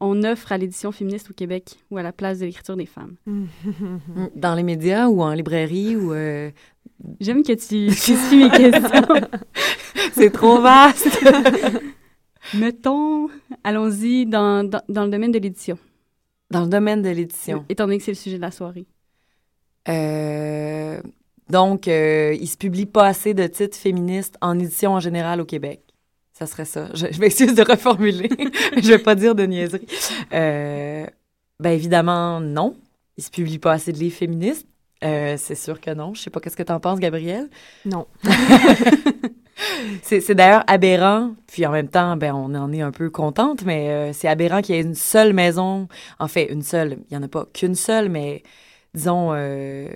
on 0.00 0.22
offre 0.24 0.52
à 0.52 0.58
l'édition 0.58 0.92
féministe 0.92 1.30
au 1.30 1.34
Québec 1.34 1.76
ou 1.90 1.98
à 1.98 2.02
la 2.02 2.12
place 2.12 2.38
de 2.38 2.44
l'écriture 2.46 2.76
des 2.76 2.86
femmes? 2.86 3.16
Dans 4.36 4.54
les 4.54 4.62
médias 4.62 5.08
ou 5.08 5.22
en 5.22 5.32
librairie 5.32 5.96
ou... 5.96 6.12
euh, 6.12 6.50
J'aime 7.20 7.42
que 7.42 7.52
tu, 7.52 7.94
tu 7.94 8.16
suis 8.16 8.44
mes 8.44 8.50
questions. 8.50 9.08
c'est 10.12 10.30
trop 10.30 10.60
vaste! 10.60 11.08
Mettons, 12.54 13.28
allons-y 13.62 14.24
dans, 14.26 14.64
dans, 14.68 14.80
dans 14.88 15.04
le 15.04 15.10
domaine 15.10 15.32
de 15.32 15.38
l'édition, 15.38 15.78
Dans 16.50 16.62
le 16.62 16.68
domaine 16.68 17.02
de 17.02 17.10
l'édition. 17.10 17.64
étant 17.68 17.84
donné 17.84 17.98
que 17.98 18.04
c'est 18.04 18.12
le 18.12 18.16
sujet 18.16 18.36
de 18.36 18.40
la 18.42 18.50
soirée. 18.50 18.86
Euh, 19.88 21.00
donc, 21.50 21.88
euh, 21.88 22.34
il 22.40 22.46
se 22.48 22.56
publie 22.56 22.86
pas 22.86 23.06
assez 23.06 23.34
de 23.34 23.46
titres 23.46 23.76
féministes 23.76 24.36
en 24.40 24.58
édition 24.58 24.92
en 24.92 25.00
général 25.00 25.40
au 25.40 25.44
Québec. 25.44 25.82
Ça 26.38 26.46
serait 26.46 26.66
ça. 26.66 26.88
Je, 26.94 27.06
je 27.10 27.20
m'excuse 27.20 27.52
de 27.52 27.62
reformuler. 27.62 28.30
je 28.76 28.88
vais 28.88 28.98
pas 28.98 29.16
dire 29.16 29.34
de 29.34 29.42
niaiserie. 29.42 29.88
Euh, 30.32 31.04
ben 31.58 31.70
évidemment, 31.70 32.38
non. 32.40 32.76
Il 33.16 33.24
se 33.24 33.30
publie 33.30 33.58
pas 33.58 33.72
assez 33.72 33.92
de 33.92 33.98
livres 33.98 34.14
féministes. 34.14 34.68
Euh, 35.02 35.34
c'est 35.36 35.56
sûr 35.56 35.80
que 35.80 35.92
non. 35.92 36.14
Je 36.14 36.22
sais 36.22 36.30
pas 36.30 36.38
qu'est-ce 36.38 36.56
que 36.56 36.62
t'en 36.62 36.78
penses, 36.78 37.00
Gabrielle. 37.00 37.48
Non. 37.84 38.06
C'est 40.02 40.34
d'ailleurs 40.36 40.62
aberrant, 40.68 41.34
puis 41.48 41.66
en 41.66 41.72
même 41.72 41.88
temps, 41.88 42.16
ben, 42.16 42.32
on 42.32 42.54
en 42.54 42.72
est 42.72 42.82
un 42.82 42.92
peu 42.92 43.10
contente, 43.10 43.64
mais 43.64 43.90
euh, 43.90 44.12
c'est 44.12 44.28
aberrant 44.28 44.62
qu'il 44.62 44.76
y 44.76 44.78
ait 44.78 44.82
une 44.82 44.94
seule 44.94 45.32
maison, 45.32 45.88
en 46.20 46.28
fait, 46.28 46.44
une 46.44 46.62
seule, 46.62 46.98
il 47.10 47.16
n'y 47.16 47.16
en 47.16 47.24
a 47.24 47.28
pas 47.28 47.44
qu'une 47.52 47.74
seule, 47.74 48.08
mais 48.08 48.44
disons, 48.94 49.30
euh, 49.32 49.88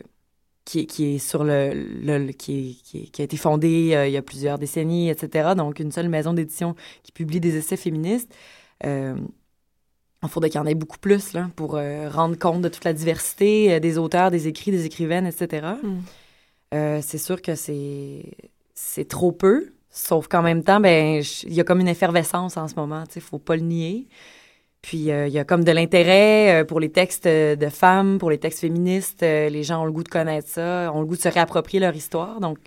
qui, 0.64 0.86
qui 0.86 1.14
est 1.14 1.18
sur 1.18 1.44
le, 1.44 2.30
qui, 2.32 2.80
qui, 2.84 3.10
qui 3.10 3.22
a 3.22 3.24
été 3.24 3.36
fondée 3.36 3.94
euh, 3.94 4.06
il 4.06 4.12
y 4.12 4.16
a 4.16 4.22
plusieurs 4.22 4.58
décennies, 4.58 5.10
etc. 5.10 5.50
Donc, 5.56 5.80
une 5.80 5.92
seule 5.92 6.08
maison 6.08 6.32
d'édition 6.32 6.74
qui 7.02 7.12
publie 7.12 7.40
des 7.40 7.56
essais 7.56 7.76
féministes. 7.76 8.32
Euh, 8.84 9.16
il 10.22 10.28
faudrait 10.28 10.50
qu'il 10.50 10.58
y 10.58 10.62
en 10.62 10.66
ait 10.66 10.74
beaucoup 10.74 10.98
plus 10.98 11.32
là, 11.32 11.50
pour 11.56 11.74
euh, 11.74 12.08
rendre 12.08 12.38
compte 12.38 12.62
de 12.62 12.68
toute 12.68 12.84
la 12.84 12.92
diversité 12.92 13.74
euh, 13.74 13.80
des 13.80 13.98
auteurs, 13.98 14.30
des 14.30 14.46
écrits, 14.46 14.70
des 14.70 14.86
écrivaines, 14.86 15.26
etc. 15.26 15.66
Mm. 15.82 15.98
Euh, 16.74 17.00
c'est 17.02 17.18
sûr 17.18 17.42
que 17.42 17.54
c'est 17.54 18.24
c'est 18.74 19.06
trop 19.06 19.32
peu, 19.32 19.72
sauf 19.90 20.28
qu'en 20.28 20.42
même 20.42 20.62
temps, 20.62 20.80
ben 20.80 21.22
il 21.44 21.52
y 21.52 21.60
a 21.60 21.64
comme 21.64 21.80
une 21.80 21.88
effervescence 21.88 22.56
en 22.56 22.68
ce 22.68 22.74
moment, 22.76 23.04
tu 23.06 23.14
sais, 23.14 23.20
faut 23.20 23.38
pas 23.38 23.56
le 23.56 23.62
nier. 23.62 24.06
Puis 24.82 25.12
euh, 25.12 25.28
il 25.28 25.32
y 25.32 25.38
a 25.38 25.44
comme 25.44 25.64
de 25.64 25.70
l'intérêt 25.70 26.62
euh, 26.62 26.64
pour 26.64 26.80
les 26.80 26.90
textes 26.90 27.26
euh, 27.26 27.54
de 27.54 27.68
femmes, 27.68 28.18
pour 28.18 28.30
les 28.30 28.38
textes 28.38 28.60
féministes. 28.60 29.22
les 29.22 29.62
gens 29.62 29.82
ont 29.82 29.84
le 29.86 29.92
goût 29.92 30.02
de 30.02 30.08
connaître 30.08 30.48
ça, 30.48 30.92
ont 30.92 31.00
le 31.00 31.06
goût 31.06 31.16
de 31.16 31.22
se 31.22 31.28
réapproprier 31.28 31.80
leur 31.80 31.94
histoire. 31.94 32.40
Donc 32.40 32.58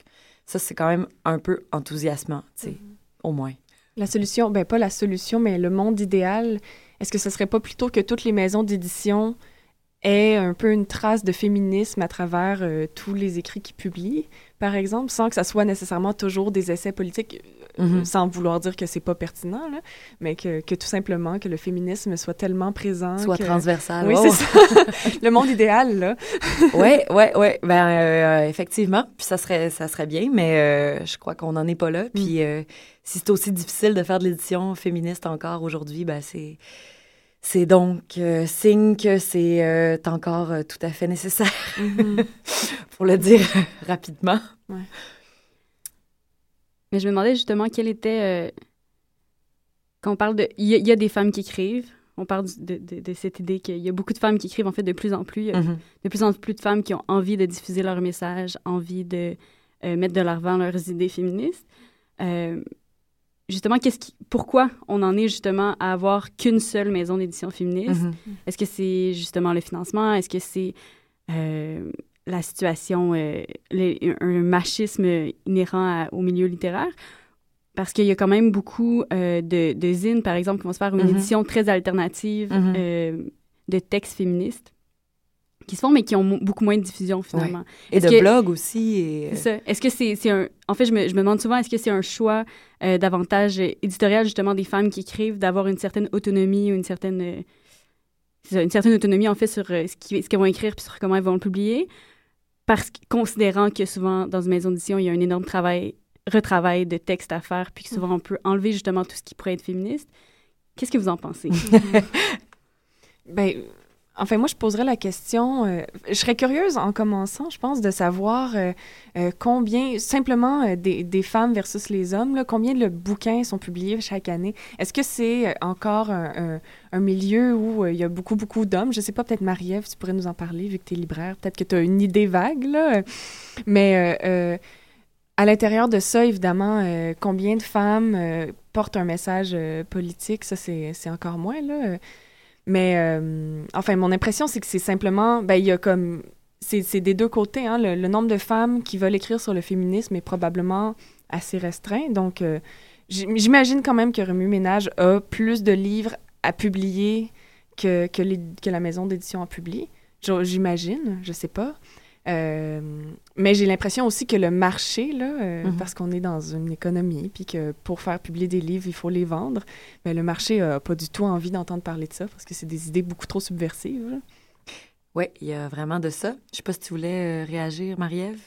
ça, 0.46 0.58
c'est 0.58 0.74
quand 0.74 0.88
même 0.88 1.08
un 1.26 1.40
peu 1.40 1.66
enthousiasmant, 1.72 2.44
tu 2.60 2.70
sais, 2.70 2.78
au 3.24 3.34
moins. 3.34 3.54
La 3.98 4.08
solution, 4.08 4.50
ben 4.50 4.66
pas 4.66 4.78
la 4.78 4.90
solution, 4.90 5.40
mais 5.40 5.58
le 5.58 5.70
monde 5.70 6.00
idéal, 6.00 6.60
est-ce 7.00 7.12
que 7.12 7.18
ce 7.18 7.30
serait 7.30 7.46
pas 7.46 7.60
plutôt 7.60 7.90
que 7.90 8.00
toutes 8.00 8.24
les 8.24 8.32
maisons 8.32 8.64
d'édition 8.64 9.36
aient 10.04 10.36
un 10.36 10.54
peu 10.54 10.72
une 10.72 10.86
trace 10.86 11.24
de 11.24 11.32
féminisme 11.32 12.02
à 12.02 12.08
travers 12.08 12.62
tous 12.94 13.14
les 13.14 13.40
écrits 13.40 13.62
qu'ils 13.62 13.76
publient, 13.76 14.28
par 14.60 14.76
exemple, 14.76 15.10
sans 15.12 15.30
que 15.30 15.36
ça 15.36 15.44
soit 15.44 15.66
nécessairement 15.66 16.14
toujours 16.14 16.52
des 16.52 16.72
essais 16.72 16.92
politiques, 16.92 17.42
euh, 17.80 17.84
Mhm. 17.84 18.06
sans 18.06 18.28
vouloir 18.28 18.60
dire 18.60 18.76
que 18.76 18.86
c'est 18.86 19.00
pas 19.00 19.16
pertinent, 19.16 19.70
là, 19.70 19.80
mais 20.20 20.36
que, 20.36 20.62
que 20.62 20.76
tout 20.76 20.88
simplement 20.88 21.40
que 21.40 21.50
le 21.50 21.58
féminisme 21.58 22.16
soit 22.18 22.34
tellement 22.34 22.72
présent. 22.72 23.18
Soit 23.18 23.38
que... 23.38 23.44
transversal. 23.44 24.08
Oui, 24.08 24.16
Oh. 24.18 24.24
c'est 24.24 24.32
ça. 24.46 24.86
le 25.22 25.30
monde 25.30 25.48
idéal, 25.50 26.00
là. 26.00 26.16
ouais, 26.74 27.06
ouais, 27.12 27.36
ouais. 27.38 27.60
Ben, 27.64 27.88
euh, 27.88 28.48
effectivement. 28.48 29.06
Puis 29.18 29.26
ça 29.26 29.38
serait, 29.38 29.70
ça 29.70 29.88
serait 29.88 30.08
bien, 30.08 30.30
mais 30.34 30.58
euh, 31.02 31.06
je 31.06 31.18
crois 31.18 31.36
qu'on 31.36 31.54
n'en 31.54 31.68
est 31.68 31.76
pas 31.76 31.92
là. 31.92 32.06
Puis 32.14 32.42
euh, 32.42 32.64
si 33.04 33.20
c'est 33.20 33.30
aussi 33.30 33.52
difficile 33.52 33.94
de 33.94 34.04
faire 34.04 34.20
de 34.20 34.26
l'édition 34.26 34.74
féministe 34.76 35.26
encore 35.26 35.62
aujourd'hui, 35.64 36.06
ben 36.06 36.22
c'est. 36.22 36.58
C'est 37.48 37.68
donc 37.68 38.18
euh, 38.18 38.48
signe 38.48 38.96
que 38.96 39.20
c'est 39.20 39.64
euh, 39.64 39.98
encore 40.08 40.52
euh, 40.52 40.64
tout 40.64 40.80
à 40.82 40.90
fait 40.90 41.08
nécessaire, 41.08 41.54
pour 42.98 43.06
le 43.06 43.20
dire 43.20 43.42
rapidement. 43.88 44.40
Mais 46.96 47.02
je 47.02 47.08
me 47.08 47.12
demandais 47.12 47.36
justement 47.36 47.68
quel 47.68 47.90
était. 47.90 48.22
euh, 48.22 48.52
quand 50.00 50.14
on 50.14 50.16
parle 50.16 50.36
de... 50.38 50.48
Il 50.58 50.66
y, 50.66 50.76
a- 50.76 50.78
il 50.78 50.88
y 50.88 50.92
a 50.94 50.96
des 50.96 51.10
femmes 51.10 51.30
qui 51.32 51.42
écrivent. 51.42 51.90
On 52.16 52.26
parle 52.26 52.46
de, 52.58 52.78
de- 52.78 53.02
de 53.02 53.14
cette 53.14 53.42
idée 53.42 53.60
qu'il 53.60 53.80
y 53.80 53.90
a 53.90 53.92
beaucoup 53.92 54.14
de 54.14 54.18
femmes 54.18 54.38
qui 54.38 54.48
écrivent, 54.48 54.68
en 54.68 54.72
fait, 54.72 54.84
de 54.84 54.94
plus 54.94 55.14
en 55.14 55.26
plus. 55.26 55.42
Il 55.42 55.48
y 55.48 55.52
a 55.52 55.62
Mhm. 55.62 55.78
de 56.06 56.10
plus 56.10 56.24
en 56.24 56.32
plus 56.32 56.54
de 56.54 56.62
femmes 56.62 56.84
qui 56.84 56.94
ont 56.94 57.04
envie 57.10 57.36
de 57.36 57.46
diffuser 57.46 57.84
leur 57.84 58.00
message, 58.00 58.58
envie 58.64 59.04
de 59.04 59.36
euh, 59.84 59.98
mettre 59.98 60.14
de 60.14 60.22
l'avant 60.22 60.56
leurs 60.58 60.90
idées 60.90 61.10
féministes. 61.10 61.68
Euh, 62.22 62.64
justement, 63.50 63.78
qu'est-ce 63.78 64.00
qui, 64.00 64.16
pourquoi 64.30 64.72
on 64.88 65.04
en 65.04 65.18
est 65.18 65.28
justement 65.28 65.76
à 65.82 65.92
avoir 65.92 66.34
qu'une 66.38 66.62
seule 66.62 66.92
maison 66.92 67.18
d'édition 67.18 67.50
féministe? 67.52 68.04
Mhm. 68.04 68.14
Est-ce 68.48 68.58
que 68.58 68.66
c'est 68.66 69.14
justement 69.14 69.52
le 69.52 69.60
financement? 69.60 70.14
Est-ce 70.14 70.30
que 70.30 70.40
c'est 70.40 70.74
euh, 71.32 71.92
la 72.28 72.42
situation, 72.42 73.14
euh, 73.14 73.44
le- 73.72 74.16
un, 74.22 74.42
machisme 74.42 75.06
inhérent 75.46 75.78
à- 76.06 76.10
au 76.12 76.22
milieu 76.22 76.48
littéraire? 76.48 76.88
Parce 77.76 77.92
qu'il 77.94 78.06
y 78.06 78.12
a 78.12 78.16
quand 78.16 78.28
même 78.28 78.52
beaucoup 78.52 79.04
euh, 79.14 79.42
de, 79.42 79.74
de 79.74 79.94
zines, 79.94 80.22
par 80.24 80.36
exemple, 80.36 80.62
qui 80.62 80.68
vont 80.68 80.74
se 80.74 80.78
faire 80.78 80.96
une 80.96 81.04
Mhm. 81.04 81.10
édition 81.10 81.44
très 81.44 81.68
alternative 81.70 82.52
Mhm. 82.54 82.74
euh, 82.78 83.24
de 83.68 83.80
textes 83.80 84.18
féministes 84.18 84.72
qui 85.68 85.76
se 85.76 85.82
font, 85.82 85.90
mais 85.90 86.04
qui 86.04 86.16
ont 86.16 86.38
beaucoup 86.42 86.64
moins 86.64 86.78
de 86.78 86.84
diffusion, 86.84 87.22
finalement. 87.24 87.64
Et 87.92 88.00
de 88.00 88.08
que- 88.08 88.20
blog 88.22 88.50
aussi. 88.50 88.98
Et... 89.00 89.30
C'est 89.32 89.36
ça. 89.36 89.58
Est-ce 89.66 89.82
que 89.82 89.90
c'est 89.90 90.16
c'est 90.16 90.30
un... 90.30 90.48
En 90.68 90.74
fait, 90.76 90.86
je 90.86 90.94
me, 90.94 91.08
je 91.08 91.14
me 91.16 91.20
demande 91.20 91.42
souvent, 91.42 91.58
est-ce 91.58 91.70
que 91.70 91.78
c'est 91.78 91.90
un 91.90 92.02
choix 92.04 92.46
davantage 92.82 93.60
éditorial, 93.60 94.26
justement, 94.26 94.54
des 94.54 94.64
femmes 94.64 94.90
qui 94.92 95.00
écrivent, 95.02 95.38
d'avoir 95.40 95.66
une 95.68 95.78
certaine 95.78 96.08
autonomie 96.12 96.72
ou 96.72 96.76
une 96.76 96.84
certaine... 96.84 97.44
une 98.52 98.70
certaine 98.70 98.94
autonomie, 98.94 99.28
en 99.28 99.34
fait, 99.36 99.48
sur 99.48 99.66
ce 99.68 99.96
qu'elles 100.28 100.40
vont 100.40 100.46
écrire 100.46 100.76
puis 100.76 100.84
sur 100.86 101.00
comment 101.00 101.16
elles 101.16 101.24
vont 101.24 101.34
le 101.34 101.40
publier, 101.40 101.88
parce 102.66 102.90
que, 102.90 103.00
considérant 103.10 103.70
que 103.70 103.86
souvent, 103.86 104.28
dans 104.28 104.42
une 104.42 104.50
maison 104.50 104.70
d'édition, 104.70 104.98
il 104.98 105.06
y 105.06 105.10
a 105.10 105.12
un 105.12 105.20
énorme 105.20 105.46
travail, 105.46 105.96
retravail 106.32 106.86
de 106.86 106.98
textes 106.98 107.32
à 107.32 107.42
faire, 107.42 107.72
puis 107.72 107.84
que 107.84 107.90
souvent, 107.90 108.12
on 108.12 108.20
peut 108.20 108.40
enlever, 108.44 108.72
justement, 108.72 109.04
tout 109.04 109.16
ce 109.16 109.24
qui 109.24 109.36
pourrait 109.36 109.54
être 109.54 109.62
féministe. 109.62 110.10
Qu'est-ce 110.76 110.92
que 110.92 110.98
vous 110.98 111.10
en 111.10 111.18
pensez? 111.18 111.50
Ben, 113.28 113.64
enfin, 114.18 114.38
moi, 114.38 114.48
je 114.48 114.56
poserais 114.56 114.84
la 114.84 114.96
question. 114.96 115.66
euh, 115.66 115.82
je 116.08 116.14
serais 116.14 116.36
curieuse, 116.36 116.78
en 116.78 116.92
commençant, 116.92 117.50
je 117.50 117.58
pense, 117.58 117.82
de 117.82 117.92
savoir 117.92 118.56
euh, 118.56 118.72
euh, 119.18 119.32
combien, 119.38 120.00
simplement, 120.00 120.76
des, 120.76 121.24
femmes 121.24 121.54
versus 121.54 121.90
les 121.90 122.14
hommes, 122.14 122.36
là, 122.36 122.44
combien 122.44 122.74
de 122.74 122.88
bouquins 122.88 123.44
sont 123.44 123.58
publiés 123.58 124.00
chaque 124.02 124.30
année? 124.30 124.54
Est-ce 124.80 124.94
que 124.94 125.04
c'est 125.04 125.56
encore 125.62 126.10
un, 126.10 126.60
milieu 126.94 127.54
où 127.54 127.86
il 127.86 127.96
y 127.96 128.04
a 128.04 128.10
beaucoup, 128.10 128.36
beaucoup 128.36 128.66
d'hommes? 128.66 128.94
Je 128.94 129.02
sais 129.02 129.12
pas, 129.12 129.24
peut-être 129.24 129.42
Marie-Ève, 129.42 129.88
tu 129.88 129.98
pourrais 129.98 130.14
nous 130.14 130.28
en 130.28 130.34
parler, 130.34 130.68
vu 130.68 130.78
que 130.78 130.86
tu 130.86 130.94
es 130.94 130.98
libraire. 130.98 131.36
Peut-être 131.38 131.58
que 131.58 131.64
tu 131.64 131.76
as 131.76 131.82
une 131.82 132.02
idée 132.02 132.26
vague, 132.26 132.64
là. 132.64 133.02
Mais 133.66 134.60
à 135.38 135.46
l'intérieur 135.46 135.90
de 135.90 136.00
ça, 136.00 136.26
évidemment, 136.26 136.84
combien 137.20 137.56
de 137.56 137.62
femmes 137.62 138.18
portent 138.72 138.98
un 138.98 139.06
message 139.06 139.56
politique? 139.90 140.44
Ça, 140.44 140.56
c'est 140.56 140.92
c'est 140.94 141.10
encore 141.10 141.38
moins, 141.38 141.62
là. 141.62 141.98
Mais, 142.68 142.96
euh, 142.98 143.64
enfin, 143.74 143.96
mon 143.96 144.12
impression, 144.12 144.48
c'est 144.48 144.60
que 144.60 144.66
c'est 144.68 144.80
simplement, 144.80 145.44
ben, 145.44 145.56
il 145.56 145.66
y 145.66 145.72
a 145.72 145.78
comme, 145.78 146.24
c'est 146.62 147.00
des 147.02 147.14
deux 147.14 147.30
côtés, 147.30 147.68
hein. 147.68 147.78
Le, 147.78 148.08
nombre 148.08 148.28
de 148.28 148.38
femmes 148.38 148.82
qui 148.82 148.98
veulent 148.98 149.14
écrire 149.16 149.40
sur 149.40 149.54
le 149.54 149.62
féminisme 149.62 150.16
est 150.16 150.22
probablement 150.22 150.96
assez 151.30 151.58
restreint. 151.60 152.10
Donc, 152.10 152.42
euh, 152.42 152.60
j'im- 153.10 153.36
j'imagine 153.36 153.84
quand 153.84 153.94
même 153.94 154.12
que 154.12 154.22
Remue 154.22 154.48
Ménage 154.48 154.90
a 154.98 155.20
plus 155.22 155.62
de 155.62 155.74
livres 155.74 156.16
à 156.42 156.54
publier 156.54 157.32
que, 157.78 158.08
que, 158.08 158.70
la 158.70 158.80
maison 158.80 159.06
d'édition 159.06 159.46
publié. 159.46 159.90
Jo- 160.24 160.44
J'imagine, 160.44 161.20
je 161.22 161.34
sais 161.34 161.48
pas. 161.48 161.76
Euh, 162.28 163.04
mais 163.36 163.54
j'ai 163.54 163.66
l'impression 163.66 164.06
aussi 164.06 164.26
que 164.26 164.36
le 164.36 164.50
marché, 164.52 165.12
là, 165.12 165.26
euh, 165.42 165.64
Mhm. 165.66 165.78
parce 165.78 165.94
qu'on 165.94 166.12
est 166.12 166.20
dans 166.20 166.40
une 166.40 166.72
économie, 166.72 167.30
puis 167.30 167.46
que 167.46 167.74
pour 167.84 168.00
faire 168.02 168.20
publier 168.20 168.48
des 168.48 168.62
livres, 168.62 168.86
il 168.88 168.94
faut 168.94 169.10
les 169.10 169.26
vendre, 169.26 169.62
ben, 170.06 170.16
le 170.16 170.24
marché 170.24 170.62
a 170.62 170.80
pas 170.80 170.96
du 170.96 171.10
tout 171.10 171.24
envie 171.26 171.52
d'entendre 171.52 171.84
parler 171.84 172.08
de 172.08 172.14
ça 172.14 172.28
parce 172.28 172.46
que 172.46 172.54
c'est 172.54 172.66
des 172.66 172.88
idées 172.88 173.02
beaucoup 173.02 173.26
trop 173.28 173.40
subversives. 173.40 174.20
Oui, 175.16 175.26
il 175.42 175.48
y 175.48 175.54
a 175.54 175.68
vraiment 175.70 176.00
de 176.00 176.10
ça. 176.10 176.36
Je 176.52 176.58
sais 176.58 176.64
pas 176.64 176.74
si 176.74 176.80
tu 176.80 176.90
voulais 176.94 177.44
euh, 177.44 177.46
réagir, 177.46 177.98
Marie-Ève. 177.98 178.42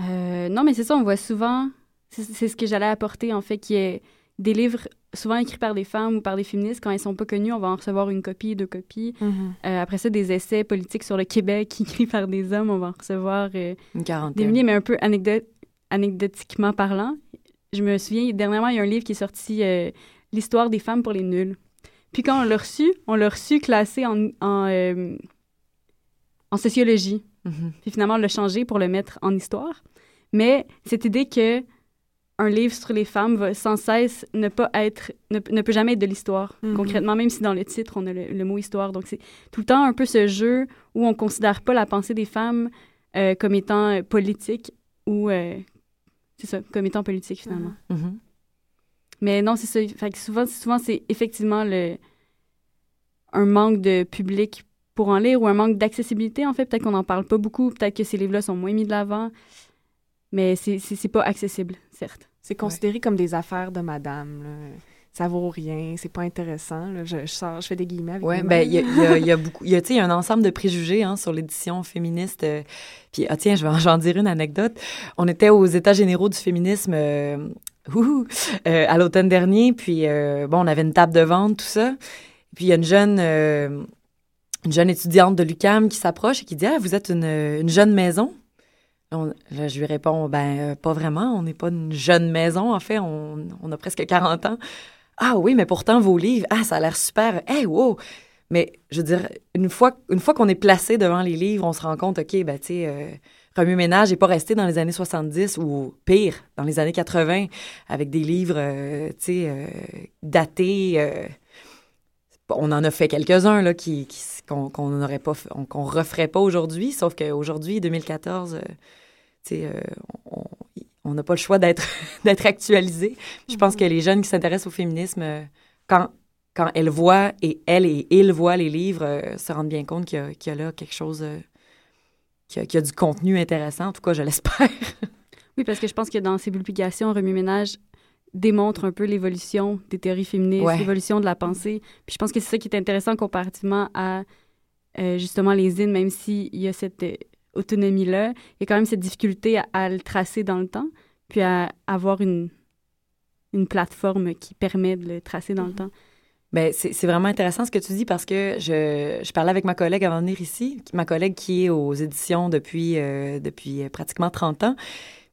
Euh, 0.00 0.48
non, 0.48 0.64
mais 0.64 0.74
c'est 0.74 0.84
ça, 0.84 0.96
on 0.96 1.02
voit 1.02 1.16
souvent, 1.16 1.68
c'est 2.10 2.24
c'est 2.24 2.48
ce 2.48 2.56
que 2.56 2.66
j'allais 2.66 2.86
apporter, 2.86 3.32
en 3.32 3.40
fait, 3.42 3.58
qui 3.58 3.74
est 3.74 4.02
des 4.38 4.54
livres 4.54 4.88
souvent 5.14 5.36
écrits 5.36 5.58
par 5.58 5.74
des 5.74 5.84
femmes 5.84 6.16
ou 6.16 6.20
par 6.20 6.36
des 6.36 6.44
féministes. 6.44 6.82
Quand 6.82 6.90
ils 6.90 6.98
sont 6.98 7.14
pas 7.14 7.24
connus, 7.24 7.52
on 7.52 7.58
va 7.58 7.68
en 7.68 7.76
recevoir 7.76 8.10
une 8.10 8.22
copie, 8.22 8.56
deux 8.56 8.66
copies. 8.66 9.14
Euh, 9.22 9.82
après 9.82 9.98
ça, 9.98 10.10
des 10.10 10.32
essais 10.32 10.64
politiques 10.64 11.04
sur 11.04 11.16
le 11.16 11.24
Québec 11.24 11.74
écrits 11.80 12.06
par 12.06 12.28
des 12.28 12.52
hommes, 12.52 12.70
on 12.70 12.78
va 12.78 12.88
en 12.88 12.94
recevoir 12.98 13.50
euh, 13.54 13.74
Une 13.94 14.32
des 14.34 14.46
milliers, 14.46 14.62
mais 14.62 14.72
un 14.72 14.80
peu 14.80 14.96
anecdotiquement 15.90 16.72
parlant. 16.72 17.16
Je 17.72 17.82
me 17.82 17.98
souviens, 17.98 18.30
dernièrement, 18.32 18.68
il 18.68 18.76
y 18.76 18.78
a 18.78 18.82
un 18.82 18.86
livre 18.86 19.04
qui 19.04 19.12
est 19.12 19.16
sorti, 19.16 19.62
euh, 19.62 19.90
L'histoire 20.34 20.70
des 20.70 20.78
femmes 20.78 21.02
pour 21.02 21.12
les 21.12 21.22
nuls. 21.22 21.58
Puis 22.12 22.22
quand 22.22 22.40
on 22.40 22.44
l'a 22.44 22.56
reçu, 22.56 22.90
on 23.06 23.16
l'a 23.16 23.28
reçu 23.28 23.60
classé 23.60 24.06
en, 24.06 24.28
en, 24.40 25.16
en 26.50 26.56
sociologie. 26.56 27.22
Mhm. 27.44 27.72
Puis 27.82 27.90
finalement, 27.90 28.14
on 28.14 28.18
l'a 28.18 28.28
changé 28.28 28.64
pour 28.64 28.78
le 28.78 28.88
mettre 28.88 29.18
en 29.20 29.34
histoire. 29.34 29.82
Mais 30.32 30.66
cette 30.86 31.04
idée 31.04 31.26
que 31.26 31.62
un 32.42 32.48
livre 32.48 32.74
sur 32.74 32.92
les 32.92 33.04
femmes 33.04 33.36
va 33.36 33.54
sans 33.54 33.76
cesse 33.76 34.26
ne 34.34 34.48
pas 34.48 34.68
être, 34.74 35.12
ne, 35.30 35.38
ne 35.50 35.62
peut 35.62 35.72
jamais 35.72 35.92
être 35.92 36.00
de 36.00 36.06
l'histoire. 36.06 36.58
Mhm. 36.62 36.74
Concrètement, 36.74 37.14
même 37.14 37.30
si 37.30 37.40
dans 37.40 37.54
le 37.54 37.64
titre, 37.64 37.94
on 37.96 38.06
a 38.06 38.12
le, 38.12 38.26
le 38.26 38.44
mot 38.44 38.58
histoire. 38.58 38.90
Donc, 38.90 39.04
c'est 39.06 39.20
tout 39.52 39.60
le 39.60 39.66
temps 39.66 39.84
un 39.84 39.92
peu 39.92 40.04
ce 40.06 40.26
jeu 40.26 40.66
où 40.94 41.06
on 41.06 41.14
considère 41.14 41.60
pas 41.60 41.72
la 41.72 41.86
pensée 41.86 42.14
des 42.14 42.24
femmes 42.24 42.68
euh, 43.14 43.34
comme 43.36 43.54
étant 43.54 43.88
euh, 43.90 44.02
politique 44.02 44.72
ou, 45.06 45.30
euh, 45.30 45.56
c'est 46.36 46.48
ça, 46.48 46.60
comme 46.72 46.86
étant 46.86 47.04
politique 47.04 47.42
finalement. 47.42 47.74
Mhm. 47.90 48.18
Mais 49.20 49.40
non, 49.40 49.54
c'est 49.54 49.68
ça. 49.68 49.80
Fait 49.96 50.10
que 50.10 50.18
souvent, 50.18 50.46
souvent 50.46 50.78
c'est 50.78 51.04
effectivement 51.08 51.62
le, 51.62 51.96
un 53.32 53.46
manque 53.46 53.80
de 53.80 54.02
public 54.02 54.64
pour 54.96 55.08
en 55.08 55.18
lire 55.18 55.40
ou 55.40 55.46
un 55.46 55.54
manque 55.54 55.78
d'accessibilité, 55.78 56.44
en 56.44 56.52
fait. 56.54 56.66
Peut-être 56.66 56.82
qu'on 56.82 56.90
n'en 56.90 57.04
parle 57.04 57.24
pas 57.24 57.38
beaucoup, 57.38 57.70
peut-être 57.70 57.96
que 57.96 58.04
ces 58.04 58.16
livres-là 58.16 58.42
sont 58.42 58.56
moins 58.56 58.72
mis 58.72 58.84
de 58.84 58.90
l'avant, 58.90 59.30
mais 60.32 60.56
c'est 60.56 61.08
pas 61.08 61.22
accessible, 61.22 61.76
certes. 61.90 62.28
C'est 62.40 62.54
considéré 62.56 62.98
comme 62.98 63.16
des 63.16 63.34
affaires 63.34 63.70
de 63.70 63.80
madame. 63.80 64.42
là. 64.42 64.76
Ça 65.12 65.28
vaut 65.28 65.50
rien, 65.50 65.94
c'est 65.98 66.08
pas 66.08 66.22
intéressant. 66.22 66.86
là. 66.86 67.04
Je, 67.04 67.18
je 67.20 67.26
sors, 67.26 67.60
je 67.60 67.66
fais 67.66 67.76
des 67.76 67.84
guillemets 67.86 68.12
avec 68.12 68.24
Oui, 68.26 68.42
ben 68.42 68.66
il 68.66 68.72
y 68.72 68.78
a, 68.78 69.18
il 69.18 69.24
y 69.24 69.26
y 69.26 69.30
a 69.30 69.36
beaucoup, 69.44 69.62
il 69.64 69.70
y 69.70 69.76
a, 69.76 69.80
y 69.90 70.00
un 70.00 70.10
ensemble 70.10 70.42
de 70.42 70.48
préjugés 70.48 71.02
hein, 71.02 71.16
sur 71.16 71.32
l'édition 71.34 71.82
féministe. 71.82 72.44
euh, 72.44 72.62
puis, 73.12 73.26
ah, 73.28 73.36
tiens, 73.36 73.54
je 73.54 73.66
vais 73.66 73.90
en, 73.90 73.98
dire 73.98 74.16
une 74.16 74.26
anecdote. 74.26 74.72
On 75.18 75.28
était 75.28 75.50
aux 75.50 75.66
États 75.66 75.92
généraux 75.92 76.30
du 76.30 76.38
féminisme 76.38 76.92
euh, 76.94 77.48
euh, 78.66 78.86
à 78.88 78.96
l'automne 78.96 79.28
dernier, 79.28 79.74
puis 79.74 80.06
euh, 80.06 80.46
bon, 80.48 80.60
on 80.60 80.66
avait 80.66 80.82
une 80.82 80.94
table 80.94 81.12
de 81.12 81.20
vente, 81.20 81.58
tout 81.58 81.64
ça. 81.64 81.94
Puis 82.56 82.64
il 82.66 82.68
y 82.68 82.72
a 82.72 82.76
une 82.76 82.84
jeune, 82.84 83.18
euh, 83.20 83.84
une 84.64 84.72
jeune 84.72 84.88
étudiante 84.88 85.36
de 85.36 85.42
l'UCAM 85.42 85.90
qui 85.90 85.98
s'approche 85.98 86.42
et 86.42 86.44
qui 86.46 86.56
dit 86.56 86.66
Ah, 86.66 86.78
vous 86.80 86.94
êtes 86.94 87.10
une, 87.10 87.24
une 87.24 87.68
jeune 87.68 87.92
maison 87.92 88.32
Là, 89.50 89.68
je 89.68 89.78
lui 89.78 89.86
réponds, 89.86 90.28
ben, 90.28 90.58
euh, 90.58 90.74
pas 90.74 90.92
vraiment. 90.92 91.34
On 91.36 91.42
n'est 91.42 91.54
pas 91.54 91.68
une 91.68 91.92
jeune 91.92 92.30
maison, 92.30 92.74
en 92.74 92.80
fait. 92.80 92.98
On, 92.98 93.38
a 93.70 93.76
presque 93.76 94.04
40 94.04 94.46
ans. 94.46 94.58
Ah 95.18 95.36
oui, 95.36 95.54
mais 95.54 95.66
pourtant, 95.66 96.00
vos 96.00 96.18
livres, 96.18 96.46
ah, 96.50 96.64
ça 96.64 96.76
a 96.76 96.80
l'air 96.80 96.96
super. 96.96 97.42
Hey, 97.46 97.66
wow! 97.66 97.96
Mais 98.50 98.72
je 98.90 98.98
veux 98.98 99.04
dire, 99.04 99.28
une 99.54 99.70
fois, 99.70 99.96
une 100.10 100.18
fois 100.18 100.34
qu'on 100.34 100.48
est 100.48 100.54
placé 100.54 100.98
devant 100.98 101.22
les 101.22 101.36
livres, 101.36 101.66
on 101.66 101.72
se 101.72 101.82
rend 101.82 101.96
compte, 101.96 102.18
OK, 102.18 102.44
ben, 102.44 102.58
tu 102.58 102.66
sais, 102.66 102.86
euh, 102.86 103.10
Remue 103.56 103.76
Ménage 103.76 104.10
n'est 104.10 104.16
pas 104.16 104.26
resté 104.26 104.54
dans 104.54 104.66
les 104.66 104.78
années 104.78 104.92
70 104.92 105.58
ou 105.58 105.94
pire, 106.04 106.34
dans 106.56 106.64
les 106.64 106.78
années 106.78 106.92
80, 106.92 107.46
avec 107.88 108.10
des 108.10 108.20
livres, 108.20 108.56
euh, 108.56 109.08
tu 109.10 109.44
sais, 109.44 109.68
datés. 110.22 111.30
on 112.50 112.72
en 112.72 112.84
a 112.84 112.90
fait 112.90 113.08
quelques-uns, 113.08 113.62
là, 113.62 113.74
qui, 113.74 114.06
qu'on 114.46 114.68
qu'on 114.70 115.84
referait 115.84 116.28
pas 116.28 116.40
aujourd'hui, 116.40 116.92
sauf 116.92 117.14
qu'aujourd'hui, 117.14 117.80
2014, 117.80 118.60
euh, 119.52 119.72
on- 121.04 121.14
n'a 121.14 121.22
pas 121.22 121.34
le 121.34 121.38
choix 121.38 121.58
d'être 121.58 121.82
actualisé. 122.46 123.16
Je 123.48 123.56
pense 123.56 123.76
que 123.76 123.84
les 123.84 124.00
jeunes 124.00 124.22
qui 124.22 124.28
s'intéressent 124.28 124.68
au 124.68 124.70
féminisme, 124.70 125.22
euh, 125.22 125.42
quand, 125.88 126.08
quand 126.54 126.70
elles 126.74 126.88
voient, 126.88 127.32
et 127.42 127.60
elles 127.66 127.84
et 127.86 128.06
ils 128.10 128.32
voient 128.32 128.56
les 128.56 128.70
livres, 128.70 129.04
euh, 129.04 129.36
se 129.36 129.52
rendent 129.52 129.68
bien 129.68 129.84
compte 129.84 130.04
qu'il 130.06 130.18
y, 130.18 130.48
y 130.48 130.50
a 130.50 130.54
là 130.54 130.72
quelque 130.72 130.94
chose, 130.94 131.22
euh, 131.22 131.38
qu'il 132.48 132.62
y, 132.62 132.66
y 132.72 132.76
a 132.76 132.80
du 132.80 132.92
contenu 132.92 133.38
intéressant. 133.38 133.86
En 133.88 133.92
tout 133.92 134.00
cas, 134.00 134.12
je 134.12 134.22
l'espère. 134.22 134.68
Oui, 135.58 135.64
parce 135.64 135.78
que 135.78 135.86
je 135.86 135.92
pense 135.92 136.08
que 136.08 136.16
dans 136.16 136.38
ces 136.38 136.50
publications, 136.50 137.12
Remue 137.12 137.34
Ménage 137.34 137.76
démontre 138.32 138.86
un 138.86 138.90
peu 138.92 139.04
l'évolution 139.04 139.80
des 139.90 139.98
théories 139.98 140.24
féministes, 140.24 140.64
Ouais. 140.64 140.78
l'évolution 140.78 141.20
de 141.20 141.26
la 141.26 141.34
pensée. 141.36 141.82
Puis 142.06 142.14
je 142.14 142.16
pense 142.16 142.32
que 142.32 142.40
c'est 142.40 142.48
ça 142.52 142.56
qui 142.56 142.68
est 142.68 142.74
intéressant 142.74 143.16
comparativement 143.16 143.90
à 143.92 144.22
euh, 144.98 145.18
justement 145.18 145.52
les 145.52 145.68
zines, 145.68 145.90
même 145.92 146.08
s'il 146.08 146.48
y 146.56 146.68
a 146.68 146.72
cette 146.72 147.04
autonomie-là, 147.54 148.28
il 148.30 148.56
y 148.60 148.62
a 148.62 148.66
quand 148.66 148.76
même 148.76 148.86
cette 148.86 149.00
difficulté 149.00 149.58
à, 149.58 149.66
à 149.72 149.88
le 149.88 150.00
tracer 150.00 150.44
dans 150.44 150.58
le 150.58 150.68
temps, 150.68 150.88
puis 151.28 151.40
à 151.40 151.70
avoir 151.86 152.20
une, 152.20 152.50
une 153.52 153.66
plateforme 153.66 154.34
qui 154.34 154.54
permet 154.54 154.96
de 154.96 155.06
le 155.06 155.20
tracer 155.20 155.54
dans 155.54 155.66
le 155.66 155.72
temps. 155.72 155.90
Ben, 156.52 156.70
c'est 156.74 157.06
vraiment 157.06 157.28
intéressant 157.28 157.64
ce 157.64 157.70
que 157.70 157.78
tu 157.78 157.94
dis 157.94 158.04
parce 158.04 158.26
que 158.26 158.56
je, 158.58 159.20
je 159.22 159.32
parlais 159.32 159.50
avec 159.50 159.64
ma 159.64 159.74
collègue 159.74 160.04
avant 160.04 160.16
de 160.16 160.20
venir 160.20 160.40
ici, 160.42 160.82
ma 160.92 161.06
collègue 161.06 161.34
qui 161.34 161.64
est 161.64 161.68
aux 161.70 161.94
éditions 161.94 162.50
depuis, 162.50 162.98
euh, 162.98 163.40
depuis 163.40 163.88
pratiquement 163.88 164.28
30 164.28 164.64
ans. 164.64 164.76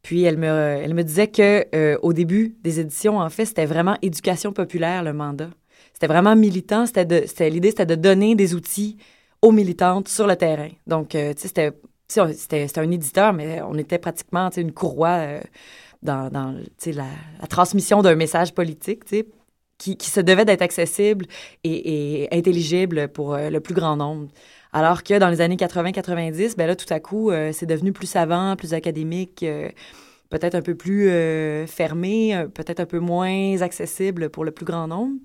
Puis 0.02 0.24
elle 0.24 0.38
me, 0.38 0.48
elle 0.48 0.94
me 0.94 1.04
disait 1.04 1.28
que 1.28 1.66
euh, 1.76 1.98
au 2.02 2.14
début 2.14 2.56
des 2.64 2.80
éditions, 2.80 3.18
en 3.18 3.30
fait, 3.30 3.46
c'était 3.46 3.66
vraiment 3.66 3.98
éducation 4.02 4.54
populaire 4.54 5.04
le 5.04 5.12
mandat. 5.12 5.50
C'était 5.94 6.08
vraiment 6.08 6.38
militant. 6.38 6.86
C'était 6.86 7.50
l'idée, 7.50 7.72
c'était 7.72 7.86
de 7.86 7.96
donner 7.96 8.36
des 8.36 8.56
outils 8.56 8.98
aux 9.42 9.52
militantes 9.52 10.08
sur 10.08 10.26
le 10.26 10.38
terrain. 10.38 10.70
Donc, 10.88 11.16
euh, 11.16 11.34
tu 11.34 11.42
sais, 11.42 11.48
c'était, 11.50 11.72
c'était, 12.10 12.80
un 12.80 12.92
éditeur, 12.92 13.34
mais 13.34 13.62
on 13.62 13.76
était 13.76 14.00
pratiquement, 14.00 14.50
une 14.50 14.72
courroie 14.72 15.18
euh, 15.18 15.42
dans, 16.02 16.30
la, 16.34 17.04
la 17.42 17.48
transmission 17.48 18.02
d'un 18.02 18.16
message 18.16 18.54
politique, 18.54 19.04
qui, 19.78 19.96
qui 19.96 20.10
se 20.10 20.20
devait 20.20 20.44
d'être 20.44 20.62
accessible 20.62 21.26
et, 21.64 22.24
et 22.24 22.38
intelligible 22.38 23.08
pour 23.10 23.34
euh, 23.34 23.50
le 23.50 23.60
plus 23.60 23.74
grand 23.74 23.96
nombre. 23.96 24.28
Alors 24.74 25.04
que 25.04 25.18
dans 25.18 25.30
les 25.30 25.42
années 25.42 25.56
80-90, 25.56 26.56
ben 26.58 26.68
là, 26.68 26.76
tout 26.76 26.92
à 26.94 27.00
coup, 27.00 27.32
euh, 27.32 27.52
c'est 27.54 27.66
devenu 27.66 27.92
plus 27.92 28.08
savant, 28.08 28.56
plus 28.56 28.74
académique, 28.74 29.46
peut-être 30.30 30.56
un 30.56 30.62
peu 30.62 30.76
plus 30.76 31.10
fermé, 31.68 32.46
peut-être 32.54 32.80
un 32.80 32.86
peu 32.86 33.00
moins 33.00 33.62
accessible 33.62 34.30
pour 34.30 34.46
le 34.46 34.52
plus 34.52 34.66
grand 34.66 34.88
nombre. 34.88 35.16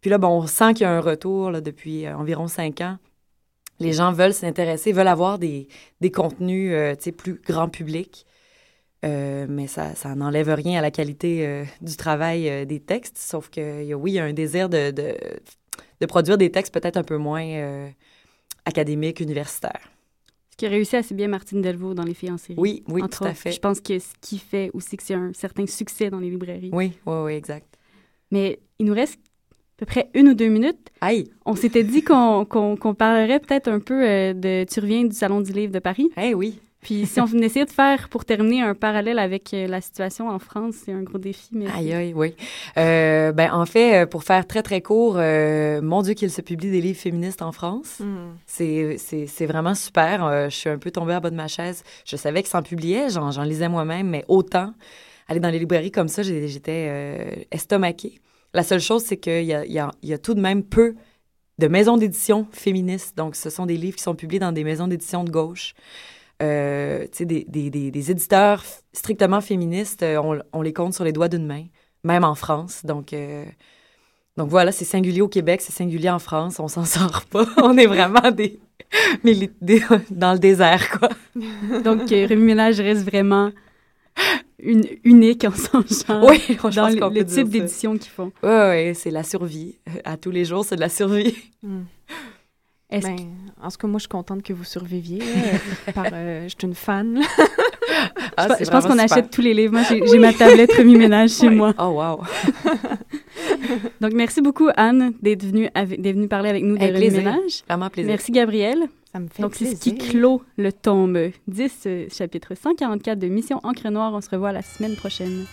Puis 0.00 0.10
là, 0.10 0.18
bon, 0.18 0.28
on 0.28 0.46
sent 0.46 0.74
qu'il 0.74 0.82
y 0.82 0.86
a 0.86 0.92
un 0.92 1.00
retour 1.00 1.50
là, 1.50 1.60
depuis 1.60 2.08
environ 2.08 2.48
cinq 2.48 2.80
ans. 2.80 2.96
Les 3.80 3.92
gens 3.92 4.12
veulent 4.12 4.34
s'intéresser, 4.34 4.92
veulent 4.92 5.08
avoir 5.08 5.38
des, 5.38 5.66
des 6.00 6.10
contenus 6.10 6.70
euh, 6.72 6.94
plus 7.16 7.40
grand 7.46 7.68
public. 7.68 8.26
Euh, 9.04 9.46
mais 9.48 9.66
ça, 9.66 9.94
ça 9.94 10.14
n'enlève 10.14 10.50
rien 10.50 10.78
à 10.78 10.82
la 10.82 10.90
qualité 10.90 11.46
euh, 11.46 11.64
du 11.80 11.96
travail 11.96 12.48
euh, 12.50 12.64
des 12.66 12.80
textes, 12.80 13.16
sauf 13.16 13.48
que 13.48 13.82
il 13.82 13.88
y 13.88 13.92
a- 13.94 13.96
oui, 13.96 14.12
il 14.12 14.14
y 14.14 14.18
a 14.18 14.24
un 14.24 14.34
désir 14.34 14.68
de, 14.68 14.90
de, 14.90 15.16
de 16.00 16.06
produire 16.06 16.36
des 16.36 16.50
textes 16.50 16.74
peut-être 16.74 16.98
un 16.98 17.02
peu 17.02 17.16
moins 17.16 17.88
académiques, 18.66 19.20
universitaires. 19.20 19.90
Ce 20.50 20.56
qui 20.56 20.66
a 20.66 20.68
réussi 20.68 20.96
assez 20.96 21.14
bien 21.14 21.28
Martine 21.28 21.62
Delvaux 21.62 21.94
dans 21.94 22.02
Les 22.04 22.12
filles 22.12 22.32
en 22.32 22.36
série. 22.36 22.58
Oui, 22.60 22.84
oui, 22.88 23.02
entre 23.02 23.18
tout 23.20 23.24
à 23.24 23.32
fait. 23.34 23.52
Je 23.52 23.60
pense 23.60 23.80
que 23.80 23.98
ce 23.98 24.12
qui 24.20 24.36
fait 24.38 24.70
aussi 24.74 24.98
que 24.98 25.02
c'est 25.02 25.14
un 25.14 25.32
certain 25.32 25.66
succès 25.66 26.10
dans 26.10 26.20
les 26.20 26.28
librairies. 26.28 26.68
Oui, 26.74 26.92
oui, 27.06 27.14
oui, 27.24 27.32
exact. 27.32 27.78
Mais 28.30 28.60
il 28.78 28.84
nous 28.84 28.92
reste 28.94 29.18
peu 29.80 29.86
près 29.86 30.08
une 30.14 30.28
ou 30.28 30.34
deux 30.34 30.48
minutes. 30.48 30.78
Aïe! 31.00 31.30
On 31.44 31.56
s'était 31.56 31.82
dit 31.84 32.02
qu'on 32.02 32.44
qu'on- 32.44 32.76
qu'on 32.76 32.94
parlerait 32.94 33.40
peut-être 33.40 33.68
un 33.68 33.80
peu 33.80 34.06
euh, 34.06 34.32
de 34.34 34.64
Tu 34.72 34.78
reviens 34.80 35.04
du 35.04 35.16
Salon 35.16 35.40
du 35.40 35.52
Livre 35.52 35.72
de 35.72 35.78
Paris. 35.80 36.10
Eh 36.22 36.34
oui! 36.34 36.60
Puis 36.82 37.04
si 37.04 37.20
on 37.20 37.26
essayait 37.26 37.66
de 37.66 37.70
faire, 37.70 38.08
pour 38.08 38.24
terminer, 38.24 38.62
un 38.62 38.74
parallèle 38.74 39.18
avec 39.18 39.52
euh, 39.52 39.66
la 39.66 39.82
situation 39.82 40.30
en 40.30 40.38
France, 40.38 40.76
c'est 40.82 40.92
un 40.92 41.02
gros 41.02 41.18
défi. 41.18 41.48
Mais 41.52 41.66
Aïe, 41.76 41.92
aïe, 41.92 42.12
oui. 42.16 42.34
Euh, 42.78 43.32
ben, 43.32 43.50
en 43.52 43.66
fait, 43.66 44.06
pour 44.06 44.24
faire 44.24 44.46
très, 44.46 44.62
très 44.62 44.80
court, 44.80 45.16
euh, 45.18 45.82
mon 45.82 46.00
Dieu 46.00 46.14
qu'il 46.14 46.30
se 46.30 46.40
publie 46.40 46.70
des 46.70 46.80
livres 46.80 46.98
féministes 46.98 47.42
en 47.42 47.52
France. 47.52 47.98
Hmm. 48.00 48.30
C'est- 48.46 48.96
C'est 48.98 49.26
c'est 49.26 49.44
vraiment 49.44 49.74
super. 49.74 50.24
Euh, 50.24 50.48
je 50.48 50.56
suis 50.56 50.70
un 50.70 50.78
peu 50.78 50.90
tombée 50.90 51.12
à 51.12 51.20
bas 51.20 51.28
de 51.28 51.36
ma 51.36 51.48
chaise. 51.48 51.84
Je 52.06 52.16
savais 52.16 52.42
que 52.42 52.48
s'en 52.48 52.62
publiait, 52.62 53.10
j'en 53.10 53.30
j'en 53.30 53.42
lisais 53.42 53.68
moi-même, 53.68 54.08
mais 54.08 54.24
autant. 54.28 54.72
Aller 55.28 55.38
dans 55.40 55.50
les 55.50 55.58
librairies 55.58 55.92
comme 55.92 56.08
ça, 56.08 56.22
j'étais 56.22 56.86
euh, 56.88 57.30
estomaquée. 57.52 58.18
La 58.54 58.62
seule 58.62 58.80
chose, 58.80 59.04
c'est 59.04 59.16
qu'il 59.16 59.44
y 59.44 59.54
a, 59.54 59.64
y, 59.64 60.12
a, 60.12 60.18
tout 60.18 60.34
de 60.34 60.40
même 60.40 60.62
peu 60.62 60.94
de 61.58 61.68
maisons 61.68 61.96
d'édition 61.96 62.46
féministes. 62.50 63.16
Donc, 63.16 63.36
ce 63.36 63.50
sont 63.50 63.66
des 63.66 63.76
livres 63.76 63.96
qui 63.96 64.02
sont 64.02 64.14
publiés 64.14 64.40
dans 64.40 64.52
des 64.52 64.64
maisons 64.64 64.88
d'édition 64.88 65.24
de 65.24 65.30
gauche. 65.30 65.74
Euh, 66.42 67.06
des, 67.20 67.44
des, 67.44 68.10
éditeurs 68.10 68.64
strictement 68.92 69.40
féministes, 69.42 70.02
euh, 70.02 70.40
on, 70.52 70.62
les 70.62 70.72
compte 70.72 70.94
sur 70.94 71.04
les 71.04 71.12
doigts 71.12 71.28
d'une 71.28 71.46
main, 71.46 71.66
même 72.02 72.24
en 72.24 72.34
France. 72.34 72.84
Donc, 72.84 73.12
euh, 73.12 73.44
donc 74.38 74.48
voilà, 74.48 74.72
c'est 74.72 74.86
singulier 74.86 75.20
au 75.20 75.28
Québec, 75.28 75.60
c'est 75.60 75.72
singulier 75.72 76.08
en 76.08 76.18
France, 76.18 76.58
on 76.58 76.68
s'en 76.68 76.84
sort 76.86 77.26
pas. 77.26 77.44
on 77.58 77.76
est 77.76 77.86
vraiment 77.86 78.30
des- 78.30 78.58
dans 80.10 80.32
le 80.32 80.38
désert, 80.38 80.98
quoi. 80.98 81.10
Donc, 81.84 82.10
euh, 82.10 82.26
Rémi 82.26 82.42
Ménage 82.42 82.80
reste 82.80 83.04
vraiment 83.04 83.50
une, 84.62 84.84
unique 85.04 85.44
en 85.44 85.52
son 85.52 85.82
genre 85.82 86.24
Oui, 86.28 86.40
je 86.48 86.54
pense 86.54 86.74
dans 86.74 86.88
le, 86.88 86.96
qu'on 86.96 87.08
le 87.08 87.14
peut 87.14 87.24
type 87.24 87.48
dire 87.48 87.52
ça. 87.52 87.58
d'édition 87.58 87.98
qu'ils 87.98 88.10
font. 88.10 88.32
Oui, 88.42 88.48
ouais, 88.50 88.92
c'est 88.94 89.10
la 89.10 89.22
survie. 89.22 89.76
À 90.04 90.16
tous 90.16 90.30
les 90.30 90.44
jours, 90.44 90.64
c'est 90.64 90.76
de 90.76 90.80
la 90.80 90.88
survie. 90.88 91.34
Hmm. 91.62 91.82
Est-ce 92.90 93.06
Ben, 93.06 93.16
en 93.62 93.70
ce 93.70 93.78
cas, 93.78 93.86
moi, 93.86 93.98
je 93.98 94.02
suis 94.02 94.08
contente 94.08 94.42
que 94.42 94.52
vous 94.52 94.64
surviviez. 94.64 95.22
euh, 95.22 95.92
par, 95.94 96.06
euh, 96.12 96.44
je 96.44 96.48
suis 96.48 96.66
une 96.66 96.74
fan. 96.74 97.20
Ah, 98.36 98.48
je, 98.60 98.68
pense 98.68 98.84
qu'on 98.86 98.98
achète 98.98 99.30
tous 99.30 99.42
les 99.42 99.54
livres. 99.54 99.74
Moi, 99.74 99.82
j'ai 99.84 100.18
ma 100.18 100.32
tablette 100.32 100.72
Rémi 100.72 100.96
Ménage 100.96 101.30
chez 101.30 101.50
moi. 101.50 101.72
Oh, 101.78 102.00
wow. 102.00 102.20
Donc, 104.00 104.12
merci 104.12 104.40
beaucoup, 104.40 104.68
Anne, 104.76 105.12
d'être 105.22 105.44
venue, 105.44 105.68
venue 105.74 106.28
parler 106.28 106.50
avec 106.50 106.64
nous 106.64 106.76
de 106.76 106.82
Avec. 106.82 107.12
Ménage. 107.12 107.62
Vraiment 107.68 107.90
plaisir. 107.90 108.10
Merci, 108.10 108.32
Gabrielle. 108.32 108.88
Ça 109.12 109.18
me 109.18 109.28
fait 109.28 109.42
Donc, 109.42 109.54
c'est 109.54 109.74
ce 109.74 109.80
qui 109.80 109.96
clôt 109.96 110.42
le 110.56 110.72
tome 110.72 111.18
10, 111.48 111.82
euh, 111.86 112.06
chapitre 112.12 112.54
144 112.54 113.18
de 113.18 113.26
Mission 113.26 113.60
Encre 113.64 113.90
Noire. 113.90 114.12
On 114.14 114.20
se 114.20 114.30
revoit 114.30 114.52
la 114.52 114.62
semaine 114.62 114.94
prochaine. 114.94 115.46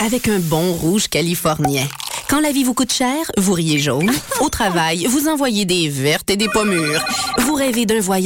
Avec 0.00 0.28
un 0.28 0.38
bon 0.38 0.72
rouge 0.72 1.08
californien. 1.08 1.84
Quand 2.28 2.40
la 2.40 2.52
vie 2.52 2.62
vous 2.62 2.74
coûte 2.74 2.92
cher, 2.92 3.16
vous 3.36 3.52
riez 3.52 3.78
jaune. 3.78 4.10
Au 4.40 4.48
travail, 4.48 5.06
vous 5.06 5.26
envoyez 5.28 5.64
des 5.64 5.88
vertes 5.88 6.30
et 6.30 6.36
des 6.36 6.48
pommures. 6.48 7.04
Vous 7.38 7.54
rêvez 7.54 7.86
d'un 7.86 8.00
voyage 8.00 8.22